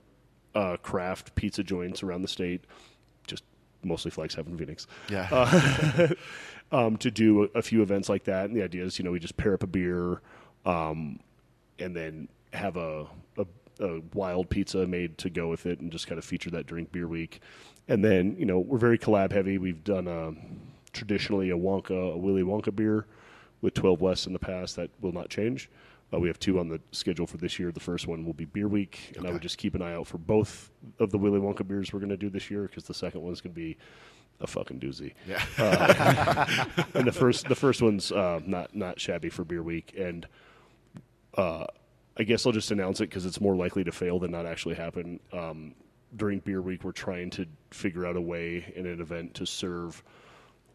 [0.55, 2.65] uh, craft pizza joints around the state,
[3.27, 3.45] just
[3.85, 6.09] mostly Flagstaff and Phoenix Yeah.
[6.73, 8.47] um, to do a, a few events like that.
[8.47, 10.21] And the idea is, you know, we just pair up a beer,
[10.65, 11.21] um,
[11.79, 13.47] and then have a, a,
[13.81, 16.87] a wild pizza made to go with it, and just kind of feature that during
[16.87, 17.41] Beer Week.
[17.89, 19.59] And then, you know, we're very collab heavy.
[19.59, 20.33] We've done a,
[20.93, 23.07] traditionally a Wonka, a Willy Wonka beer
[23.63, 24.77] with 12 West in the past.
[24.77, 25.71] That will not change.
[26.13, 27.71] Uh, we have two on the schedule for this year.
[27.71, 30.07] The first one will be Beer Week, and I would just keep an eye out
[30.07, 32.95] for both of the Willy Wonka beers we're going to do this year because the
[32.95, 33.77] second one's going to be
[34.41, 35.13] a fucking doozy.
[35.27, 35.45] yeah.
[36.95, 40.27] and the first the first one's uh, not not shabby for beer week and
[41.35, 41.67] uh,
[42.19, 44.75] I guess I'll just announce it because it's more likely to fail than not actually
[44.75, 45.21] happen.
[45.33, 45.75] Um,
[46.17, 50.03] during beer week, we're trying to figure out a way in an event to serve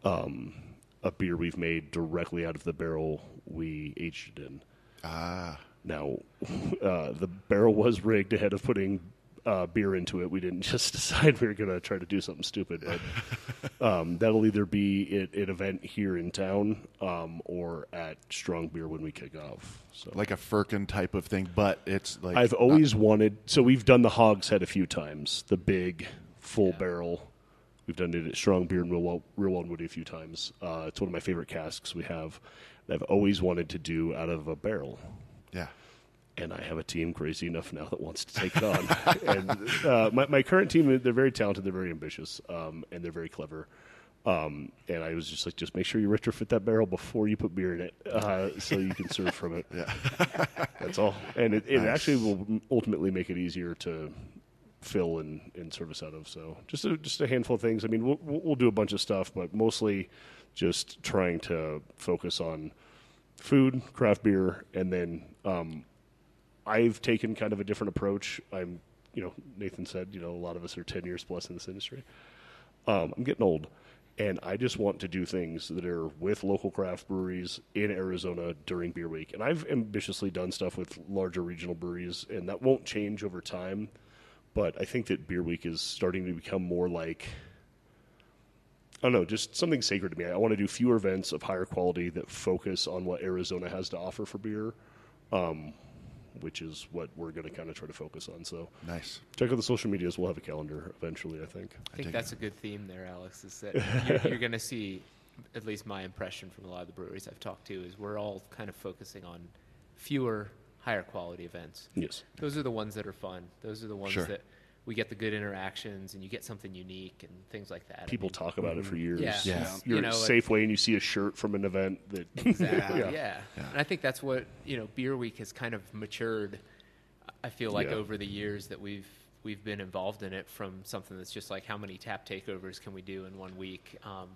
[0.04, 0.54] um,
[1.02, 4.62] a beer we've made directly out of the barrel we aged it in.
[5.02, 5.58] Ah.
[5.84, 6.18] Now,
[6.82, 9.00] uh, the barrel was rigged ahead of putting
[9.46, 10.30] uh, beer into it.
[10.30, 12.84] We didn't just decide we were going to try to do something stupid.
[12.86, 18.68] But um, that'll either be at an event here in town um, or at Strong
[18.68, 19.82] Beer when we kick off.
[19.92, 23.38] So, like a Firkin type of thing, but it's like I've always wanted.
[23.46, 25.44] So we've done the Hogshead a few times.
[25.48, 26.08] The big
[26.40, 27.30] full barrel.
[27.86, 30.54] We've done it at Strong Beer and Real Wild Woody a few times.
[30.62, 32.40] Uh, it's one of my favorite casks we have.
[32.88, 34.98] I've always wanted to do out of a barrel
[35.54, 35.68] yeah.
[36.36, 38.88] And I have a team crazy enough now that wants to take it on.
[39.26, 43.12] and uh, my, my current team, they're very talented, they're very ambitious, um, and they're
[43.12, 43.68] very clever.
[44.26, 47.36] Um, and I was just like, just make sure you retrofit that barrel before you
[47.36, 49.66] put beer in it, uh, so you can serve from it.
[49.74, 49.92] Yeah,
[50.80, 51.14] that's all.
[51.36, 54.12] And it, it actually will ultimately make it easier to
[54.80, 56.28] fill and, and service out of.
[56.28, 57.84] So just a, just a handful of things.
[57.84, 60.08] I mean, we'll, we'll do a bunch of stuff, but mostly
[60.54, 62.72] just trying to focus on
[63.36, 65.84] food, craft beer, and then um,
[66.66, 68.40] I've taken kind of a different approach.
[68.52, 68.80] I'm,
[69.14, 71.56] you know, Nathan said, you know, a lot of us are 10 years plus in
[71.56, 72.02] this industry.
[72.86, 73.66] Um, I'm getting old,
[74.18, 78.54] and I just want to do things that are with local craft breweries in Arizona
[78.66, 79.32] during beer week.
[79.32, 83.88] And I've ambitiously done stuff with larger regional breweries, and that won't change over time.
[84.52, 87.26] But I think that beer week is starting to become more like
[89.04, 90.24] I don't know, just something sacred to me.
[90.24, 93.90] I want to do fewer events of higher quality that focus on what Arizona has
[93.90, 94.72] to offer for beer,
[95.30, 95.74] um,
[96.40, 98.44] which is what we're going to kind of try to focus on.
[98.44, 99.20] So Nice.
[99.36, 100.18] check out the social medias.
[100.18, 101.70] We'll have a calendar eventually, I think.
[101.92, 103.44] I think dig that's a good theme there, Alex.
[103.44, 103.74] Is that
[104.08, 105.02] you're, you're going to see,
[105.54, 108.18] at least my impression from a lot of the breweries I've talked to, is we're
[108.18, 109.40] all kind of focusing on
[109.96, 110.48] fewer,
[110.80, 111.88] higher quality events.
[111.94, 112.24] Yes.
[112.38, 113.44] Those are the ones that are fun.
[113.62, 114.24] Those are the ones Sure.
[114.24, 114.40] that
[114.86, 118.00] we get the good interactions and you get something unique and things like that.
[118.02, 119.20] I People mean, talk about it for years.
[119.20, 119.38] Yeah.
[119.44, 119.76] Yeah.
[119.84, 122.26] You're You know, at Safeway and you see a shirt from an event that.
[122.46, 123.00] Exactly.
[123.00, 123.10] Yeah.
[123.10, 123.40] yeah.
[123.70, 124.88] And I think that's what you know.
[124.94, 126.58] Beer Week has kind of matured.
[127.42, 127.94] I feel like Yeah.
[127.96, 129.08] over the years that we've
[129.42, 132.92] we've been involved in it, from something that's just like how many tap takeovers can
[132.94, 134.28] we do in one week, um,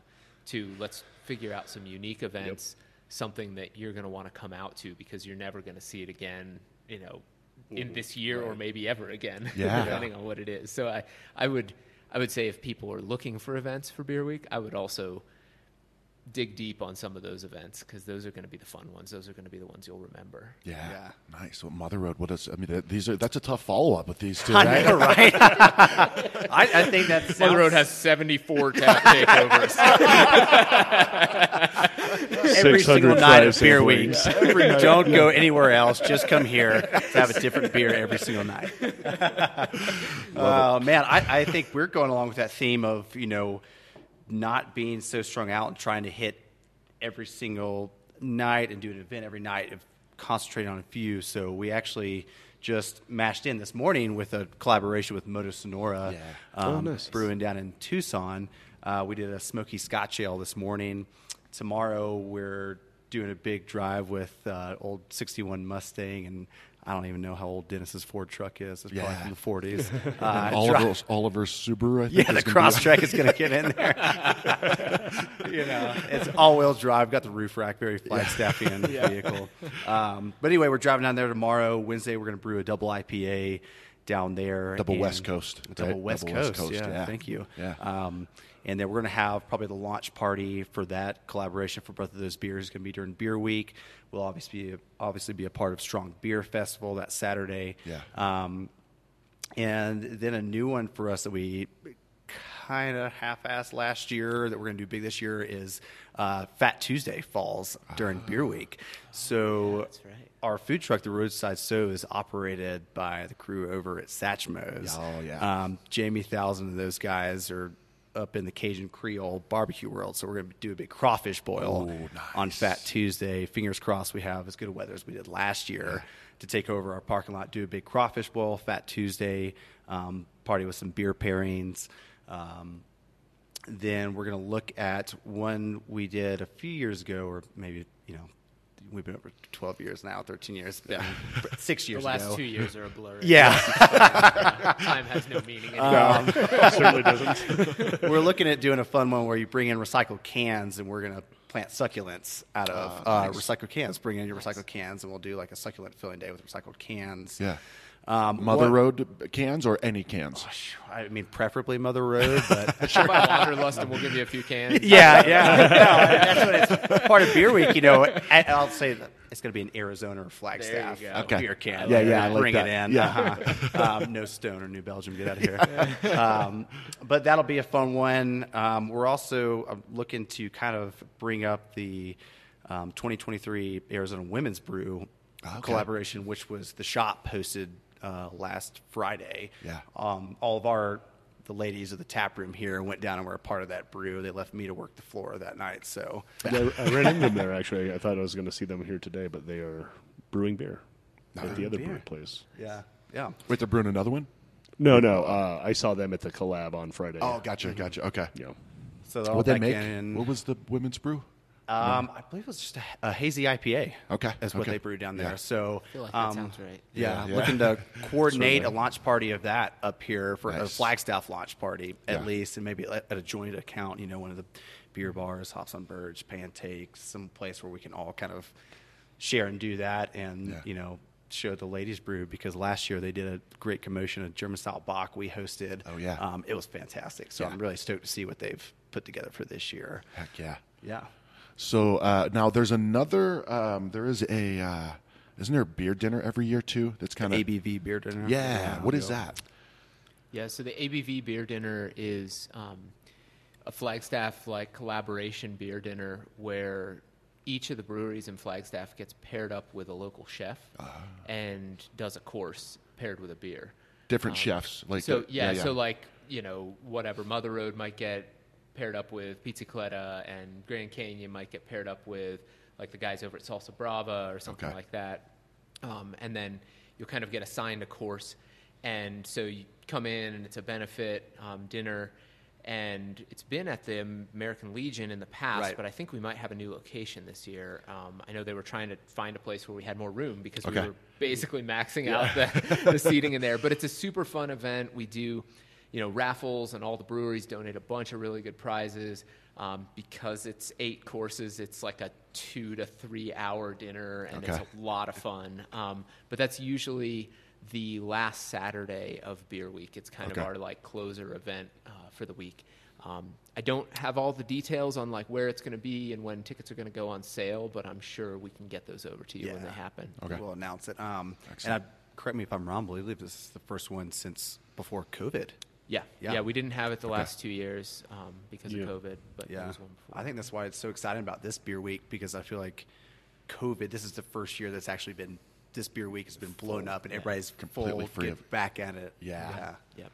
[0.46, 2.76] to let's figure out some unique events,
[3.08, 5.80] something that you're going to want to come out to because you're never going to
[5.80, 6.58] see it again.
[6.88, 7.20] You know,
[7.70, 7.94] in mm-hmm.
[7.94, 9.84] this year or maybe ever again, Yeah.
[9.84, 10.70] depending on what it is.
[10.70, 11.04] So I
[11.36, 11.74] I would
[12.10, 15.22] I would say if people are looking for events for Beer Week, I would also
[16.32, 18.92] dig deep on some of those events because those are going to be the fun
[18.92, 19.10] ones.
[19.10, 20.54] Those are going to be the ones you'll remember.
[20.64, 20.88] Yeah.
[20.90, 21.40] Yeah.
[21.40, 21.62] Nice.
[21.62, 22.18] Well, Mother Road.
[22.18, 22.48] What is?
[22.52, 23.16] I mean, these are.
[23.16, 24.54] That's a tough follow up with these two.
[24.54, 24.84] I right?
[24.84, 25.34] know, right?
[26.50, 29.76] I, I think that Mother Road has 74 tap takeovers.
[32.56, 33.86] every 600 single night of beer Safeway.
[33.86, 34.24] weeks.
[34.82, 36.00] Don't go anywhere else.
[36.00, 38.72] Just come here to have a different beer every single night.
[40.36, 43.62] Oh man, I, I think we're going along with that theme of you know
[44.30, 46.40] not being so strung out and trying to hit
[47.00, 49.80] every single night and do an event every night of
[50.16, 51.20] concentrating on a few.
[51.20, 52.26] So we actually
[52.60, 56.20] just mashed in this morning with a collaboration with Moto Sonora Yeah.
[56.54, 57.08] um, Oh, nice.
[57.08, 58.48] brewing down in Tucson.
[58.82, 61.06] Uh, we did a smoky Scotch ale this morning.
[61.52, 62.78] Tomorrow we're
[63.10, 66.46] doing a big drive with uh, old '61 Mustang, and
[66.88, 68.82] I don't even know how old Dennis's Ford truck is.
[68.84, 69.02] It's Yeah.
[69.04, 69.90] probably from the '40s.
[70.22, 72.04] Uh, Oliver's, Oliver's Subaru.
[72.04, 73.94] I think yeah, the gonna Crosstrek is going to get in there.
[75.50, 77.10] you know, it's all-wheel drive.
[77.10, 79.48] Got the roof rack, very Flagstaffian vehicle.
[79.86, 81.78] Um, but anyway, we're driving down there tomorrow.
[81.78, 83.60] Wednesday, we're going to brew a double IPA
[84.06, 84.76] down there.
[84.76, 86.00] Double West Coast, Double right?
[86.00, 86.60] West Double West Coast.
[86.70, 87.06] Coast, Yeah, yeah.
[87.06, 87.46] thank you.
[87.58, 87.74] Yeah.
[87.80, 88.26] Um,
[88.64, 92.12] and then we're going to have probably the launch party for that collaboration for both
[92.12, 92.64] of those beers.
[92.64, 93.74] It's going to be during Beer Week.
[94.10, 97.76] We'll obviously be obviously be a part of Strong Beer Festival that Saturday.
[97.84, 98.00] Yeah.
[98.14, 98.68] Um,
[99.56, 101.68] and then a new one for us that we
[102.66, 105.80] kind of half-assed last year that we're going to do big this year is
[106.16, 108.80] uh, Fat Tuesday falls during Beer Week.
[109.10, 110.28] So that's right.
[110.42, 114.96] our food truck, the Roadside Stove, is operated by the crew over at Satchmo's.
[114.98, 115.64] Oh, yeah.
[115.64, 117.72] Um, Jamie Thousand and those guys are
[118.18, 121.40] up in the Cajun Creole barbecue world, so we're going to do a big crawfish
[121.40, 122.50] boil Oh, on.
[122.50, 123.46] Fat Tuesday.
[123.46, 126.04] Fingers crossed we have as good a weather as we did last year
[126.40, 129.54] to take over our parking lot, do a big crawfish boil, Fat Tuesday,
[129.88, 131.88] um, party with some beer pairings.
[132.28, 132.82] Um,
[133.66, 137.86] then we're going to look at one we did a few years ago, or maybe,
[138.06, 138.28] you know,
[138.92, 141.04] we've been over 12 years now, 13 years, yeah.
[141.58, 142.36] six The years last ago.
[142.36, 143.18] two years are a blur.
[143.22, 143.56] Yeah.
[144.80, 146.32] Time has no meaning anymore.
[146.70, 148.02] certainly doesn't.
[148.08, 151.00] we're looking at doing a fun one where you bring in recycled cans and we're
[151.02, 153.98] going to plant succulents out of uh, recycled cans.
[153.98, 156.78] Bring in your recycled cans and we'll do like a succulent filling day with recycled
[156.78, 157.38] cans.
[157.40, 157.56] Yeah.
[158.08, 160.46] Um, Mother one- Road cans or any cans?
[160.90, 164.42] I mean, preferably Mother Road, but Come by Wanderlust and we'll give you a few
[164.42, 164.80] cans.
[164.82, 166.34] yeah, yeah.
[166.38, 167.74] No, that's what it's part of Beer Week.
[167.74, 171.12] You know, I, I'll say that it's going to be an Arizona or Flagstaff go.
[171.24, 171.40] Okay.
[171.40, 171.90] beer can.
[171.90, 172.66] Yeah, yeah, I like bring that.
[172.66, 172.92] it in.
[172.92, 173.36] Yeah.
[173.44, 174.00] Uh-huh.
[174.04, 175.14] Um, no Stone or New Belgium.
[175.16, 176.18] Get out of here.
[176.18, 176.66] um,
[177.06, 178.46] but that'll be a fun one.
[178.54, 182.16] Um, we're also uh, looking to kind of bring up the
[182.70, 185.06] um, 2023 Arizona Women's Brew
[185.46, 185.60] Okay.
[185.60, 187.68] collaboration, which was the shop hosted
[188.02, 189.50] uh, last Friday.
[189.64, 189.80] Yeah.
[189.96, 191.00] Um, all of our
[191.44, 193.90] the ladies of the tap room here went down and were a part of that
[193.90, 194.20] brew.
[194.20, 195.86] They left me to work the floor that night.
[195.86, 197.90] So I, I ran into them there actually.
[197.92, 199.88] I thought I was going to see them here today, but they are
[200.30, 200.82] brewing beer
[201.38, 201.86] at the other beer.
[201.86, 202.44] brewing place.
[202.58, 202.82] yeah,
[203.14, 203.30] yeah.
[203.48, 204.26] Wait, they're brewing another one?
[204.78, 205.22] No, no.
[205.24, 207.18] Uh, I saw them at the collab on Friday.
[207.22, 208.06] Oh, gotcha, gotcha.
[208.08, 208.28] Okay.
[208.34, 208.48] yeah.
[209.04, 209.74] So What they make?
[209.74, 210.16] in.
[210.16, 211.24] What was the women's brew?
[211.68, 213.92] Um, I believe it was just a, a hazy IPA.
[214.10, 214.72] Okay, is what okay.
[214.72, 215.30] they brewed down there.
[215.30, 215.36] Yeah.
[215.36, 216.80] So I feel like that um, sounds right.
[216.94, 217.36] Yeah, Yeah, yeah.
[217.36, 217.78] looking to
[218.10, 222.26] coordinate a launch party of that up here for a Flagstaff launch party at Yeah.
[222.26, 224.00] least, and maybe at at a joint account.
[224.00, 224.44] You know, one of the
[224.94, 228.50] beer bars, Hops on Birch, Pancake, some place where we can all kind of
[229.18, 230.60] share and do that, and Yeah.
[230.64, 230.98] you know.
[231.30, 234.82] Show the ladies brew because last year they did a great commotion of German style
[234.86, 235.82] Bock we hosted.
[235.84, 236.14] Oh, yeah.
[236.14, 237.32] um, it was fantastic.
[237.32, 237.50] So Yeah.
[237.50, 240.00] I'm really stoked to see what they've put together for this year.
[240.14, 240.56] Heck yeah.
[240.82, 241.04] Yeah,
[241.58, 243.50] So uh, now there's another.
[243.52, 244.60] Um, there is a.
[244.60, 244.90] Uh,
[245.38, 246.94] isn't there a beer dinner every year too?
[247.00, 247.40] That's kind of.
[247.40, 248.26] ABV beer dinner.
[248.28, 248.80] Yeah.
[248.80, 249.42] What is that?
[250.30, 252.76] Yeah, so the ABV beer dinner is um,
[253.66, 257.02] a Flagstaff like collaboration beer dinner where
[257.46, 261.00] each of the breweries in Flagstaff gets paired up with a local chef Ah.
[261.28, 263.72] and does a course paired with a beer.
[264.08, 265.62] Different chefs, like so the- yeah, yeah, yeah.
[265.64, 265.98] so like
[266.28, 268.32] you know whatever Mother Road might get
[268.78, 272.40] paired up with Pizza Pizzicletta and Grand Canyon might get paired up with
[272.78, 274.74] like the guys over at Salsa Brava or something Okay.
[274.76, 275.32] like that,
[275.82, 276.60] um, and then
[276.96, 278.36] you'll kind of get assigned a course,
[278.84, 282.12] and so you come in and it's a benefit um, dinner.
[282.64, 284.00] And it's been at the
[284.34, 285.76] American Legion in the past, Right.
[285.76, 287.82] but I think we might have a new location this year.
[287.88, 290.42] Um, I know they were trying to find a place where we had more room
[290.42, 290.82] because Okay.
[290.82, 293.56] we were basically maxing out the, the seating in there.
[293.56, 294.94] But it's a super fun event.
[294.94, 295.44] We do,
[295.92, 299.24] you know, raffles, and all the breweries donate a bunch of really good prizes.
[299.56, 304.52] Um, because it's eight courses, it's like a two to three hour dinner, and Okay.
[304.52, 305.66] it's a lot of fun.
[305.72, 307.30] Um, but that's usually
[307.70, 309.96] the last Saturday of Beer Week.
[309.96, 310.40] It's kind Okay.
[310.40, 312.64] of our like closer event uh, for the week.
[313.04, 316.22] Um, I don't have all the details on like where it's going to be and
[316.22, 319.06] when tickets are going to go on sale, but I'm sure we can get those
[319.06, 320.08] over to you when they happen.
[320.22, 320.36] Okay.
[320.40, 320.98] We'll announce it.
[321.00, 321.80] Um, and I,
[322.14, 325.04] correct me if I'm wrong, but I believe this is the first one since before
[325.10, 325.50] COVID.
[325.88, 326.34] Yeah, Yeah.
[326.34, 328.84] yeah, we didn't have it the last two years um, because Yeah.
[328.84, 330.20] of COVID, but Yeah, was one before.
[330.20, 332.86] I think that's why it's so exciting about this beer week because I feel like
[333.48, 333.90] COVID.
[333.90, 335.38] This is the first year that's actually been
[335.72, 338.78] this beer week has been blown up and everybody's Completely full, free get of- back
[338.78, 339.12] at it.
[339.20, 339.50] Yeah.
[339.56, 339.74] yeah.
[339.96, 340.12] Yep.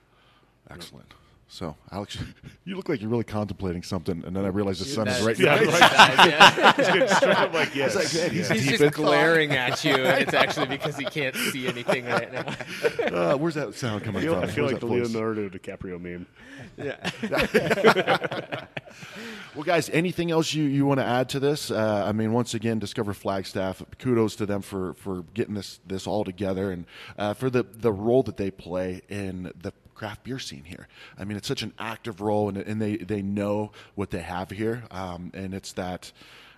[0.70, 1.14] Excellent.
[1.46, 2.18] So, Alex,
[2.64, 5.38] you look like you're really contemplating something, and then I realized the sun is right.
[5.38, 5.54] now.
[5.60, 6.72] yeah.
[7.16, 7.94] Straight up like yes.
[7.94, 10.96] It's like, man, he's He's deep just in glaring at you, and it's actually because
[10.96, 12.54] he can't see anything right now.
[13.06, 14.44] Uh, where's that sound coming I feel, from?
[14.44, 15.14] I feel Where's like the that voice?
[15.14, 16.26] Leonardo DiCaprio meme.
[16.76, 18.66] Yeah.
[19.54, 21.70] well, guys, anything else you, you want to add to this?
[21.70, 23.82] Uh, I mean, once again, Discover Flagstaff.
[23.98, 26.86] Kudos to them for, for getting this this all together and
[27.18, 30.88] uh, for the the role that they play in the craft beer scene here.
[31.18, 34.50] I mean, it's such an active role, and, and they they know what they have
[34.50, 36.12] here, um, and it's that.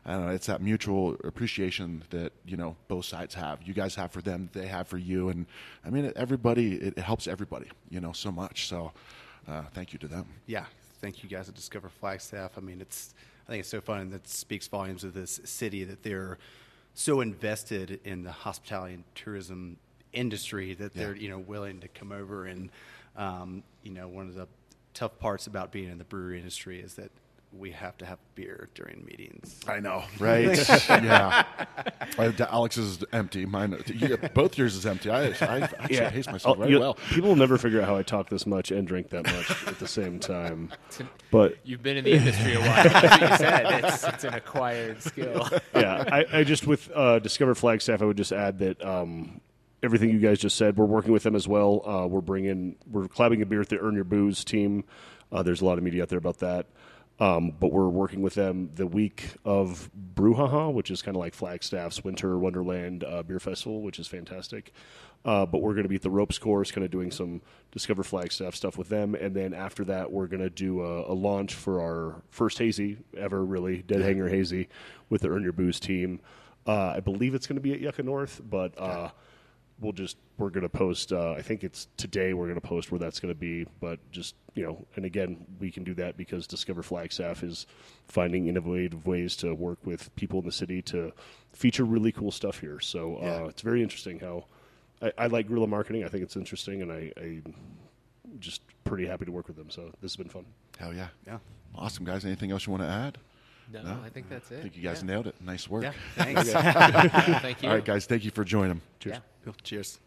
[0.09, 0.33] I don't know.
[0.33, 3.61] It's that mutual appreciation that you know both sides have.
[3.65, 5.47] You guys have for them, they have for you, and
[5.85, 6.75] I mean, everybody.
[6.77, 8.69] It, helps everybody, you know, so much.
[8.69, 8.93] So,
[9.49, 10.27] uh, thank you to them.
[10.47, 10.67] yeah,
[11.01, 12.53] thank you guys at Discover Flagstaff.
[12.57, 13.15] I mean, it's
[13.49, 16.39] I think it's so fun and that speaks volumes of this city that they're
[16.95, 19.77] so invested in the hospitality and tourism
[20.13, 21.03] industry that Yeah.
[21.03, 22.71] they're you know willing to come over and
[23.17, 24.47] um, you know one of the
[24.95, 27.11] tough parts about being in the brewery industry is that
[27.53, 29.61] we have to have beer during meetings.
[29.67, 30.57] I know, right?
[30.89, 31.45] yeah.
[32.51, 33.47] Alex's is empty.
[33.47, 35.09] Mine, you, both yours is empty.
[35.11, 36.95] I, I actually pace myself Oh, very you- well.
[37.11, 39.79] People will never figure out how I talk this much and drink that much at
[39.79, 40.71] the same time.
[41.31, 42.85] But You've been in the industry a while.
[42.89, 43.85] That's what you said.
[43.85, 45.49] It's, it's an acquired skill.
[45.75, 49.41] yeah, I, I just with uh, Discover Flagstaff, I would just add that um,
[49.83, 51.83] everything you guys just said, we're working with them as well.
[51.87, 54.85] Uh, we're bringing, we're collabing a beer with the Earn Your Booze team.
[55.31, 56.67] Uh, there's a lot of media out there about that.
[57.19, 61.33] Um, but we're working with them the week of Brouhaha, which is kind of like
[61.33, 64.73] Flagstaff's Winter Wonderland uh, Beer Festival, which is fantastic.
[65.25, 67.41] Uh, but we're going to be at the ropes course, kind of doing some
[67.73, 71.15] Discover Flagstaff stuff with them, and then after that, we're going to do a, a
[71.15, 74.69] launch for our first hazy ever, really Dead Hanger Hazy,
[75.09, 76.21] with the Earn Your Booze team.
[76.67, 79.11] Uh, I believe it's going to be at Yucca North, but uh,
[79.81, 81.13] we'll just we're going to post.
[81.13, 82.35] Uh, I think it's today.
[82.35, 85.45] We're going to post where that's going to be, but just you know, and again,
[85.61, 87.67] we can do that because Discover Flagstaff is
[88.09, 91.13] finding innovative ways to work with people in the city to
[91.53, 92.81] feature really cool stuff here.
[92.81, 93.45] So uh, Yeah.
[93.49, 94.47] it's very interesting how
[95.03, 96.05] I, I like guerrilla marketing.
[96.05, 97.43] I think it's interesting, and I, I
[98.41, 99.69] just pretty happy to work with them.
[99.71, 100.47] So this has been fun.
[100.79, 101.09] Hell yeah.
[101.27, 101.39] Yeah.
[101.75, 102.25] Awesome, guys.
[102.25, 103.19] Anything else you want to add?
[103.73, 103.99] No, No?
[104.05, 104.59] I think that's it.
[104.59, 105.07] I think you guys yeah.
[105.09, 105.35] nailed it.
[105.41, 105.85] Nice work.
[105.85, 106.53] Yeah, thanks.
[107.43, 107.69] Thank you.
[107.69, 108.07] All right, guys.
[108.07, 108.83] Thank you for joining them.
[109.05, 109.19] Yeah.
[109.63, 110.01] Cheers.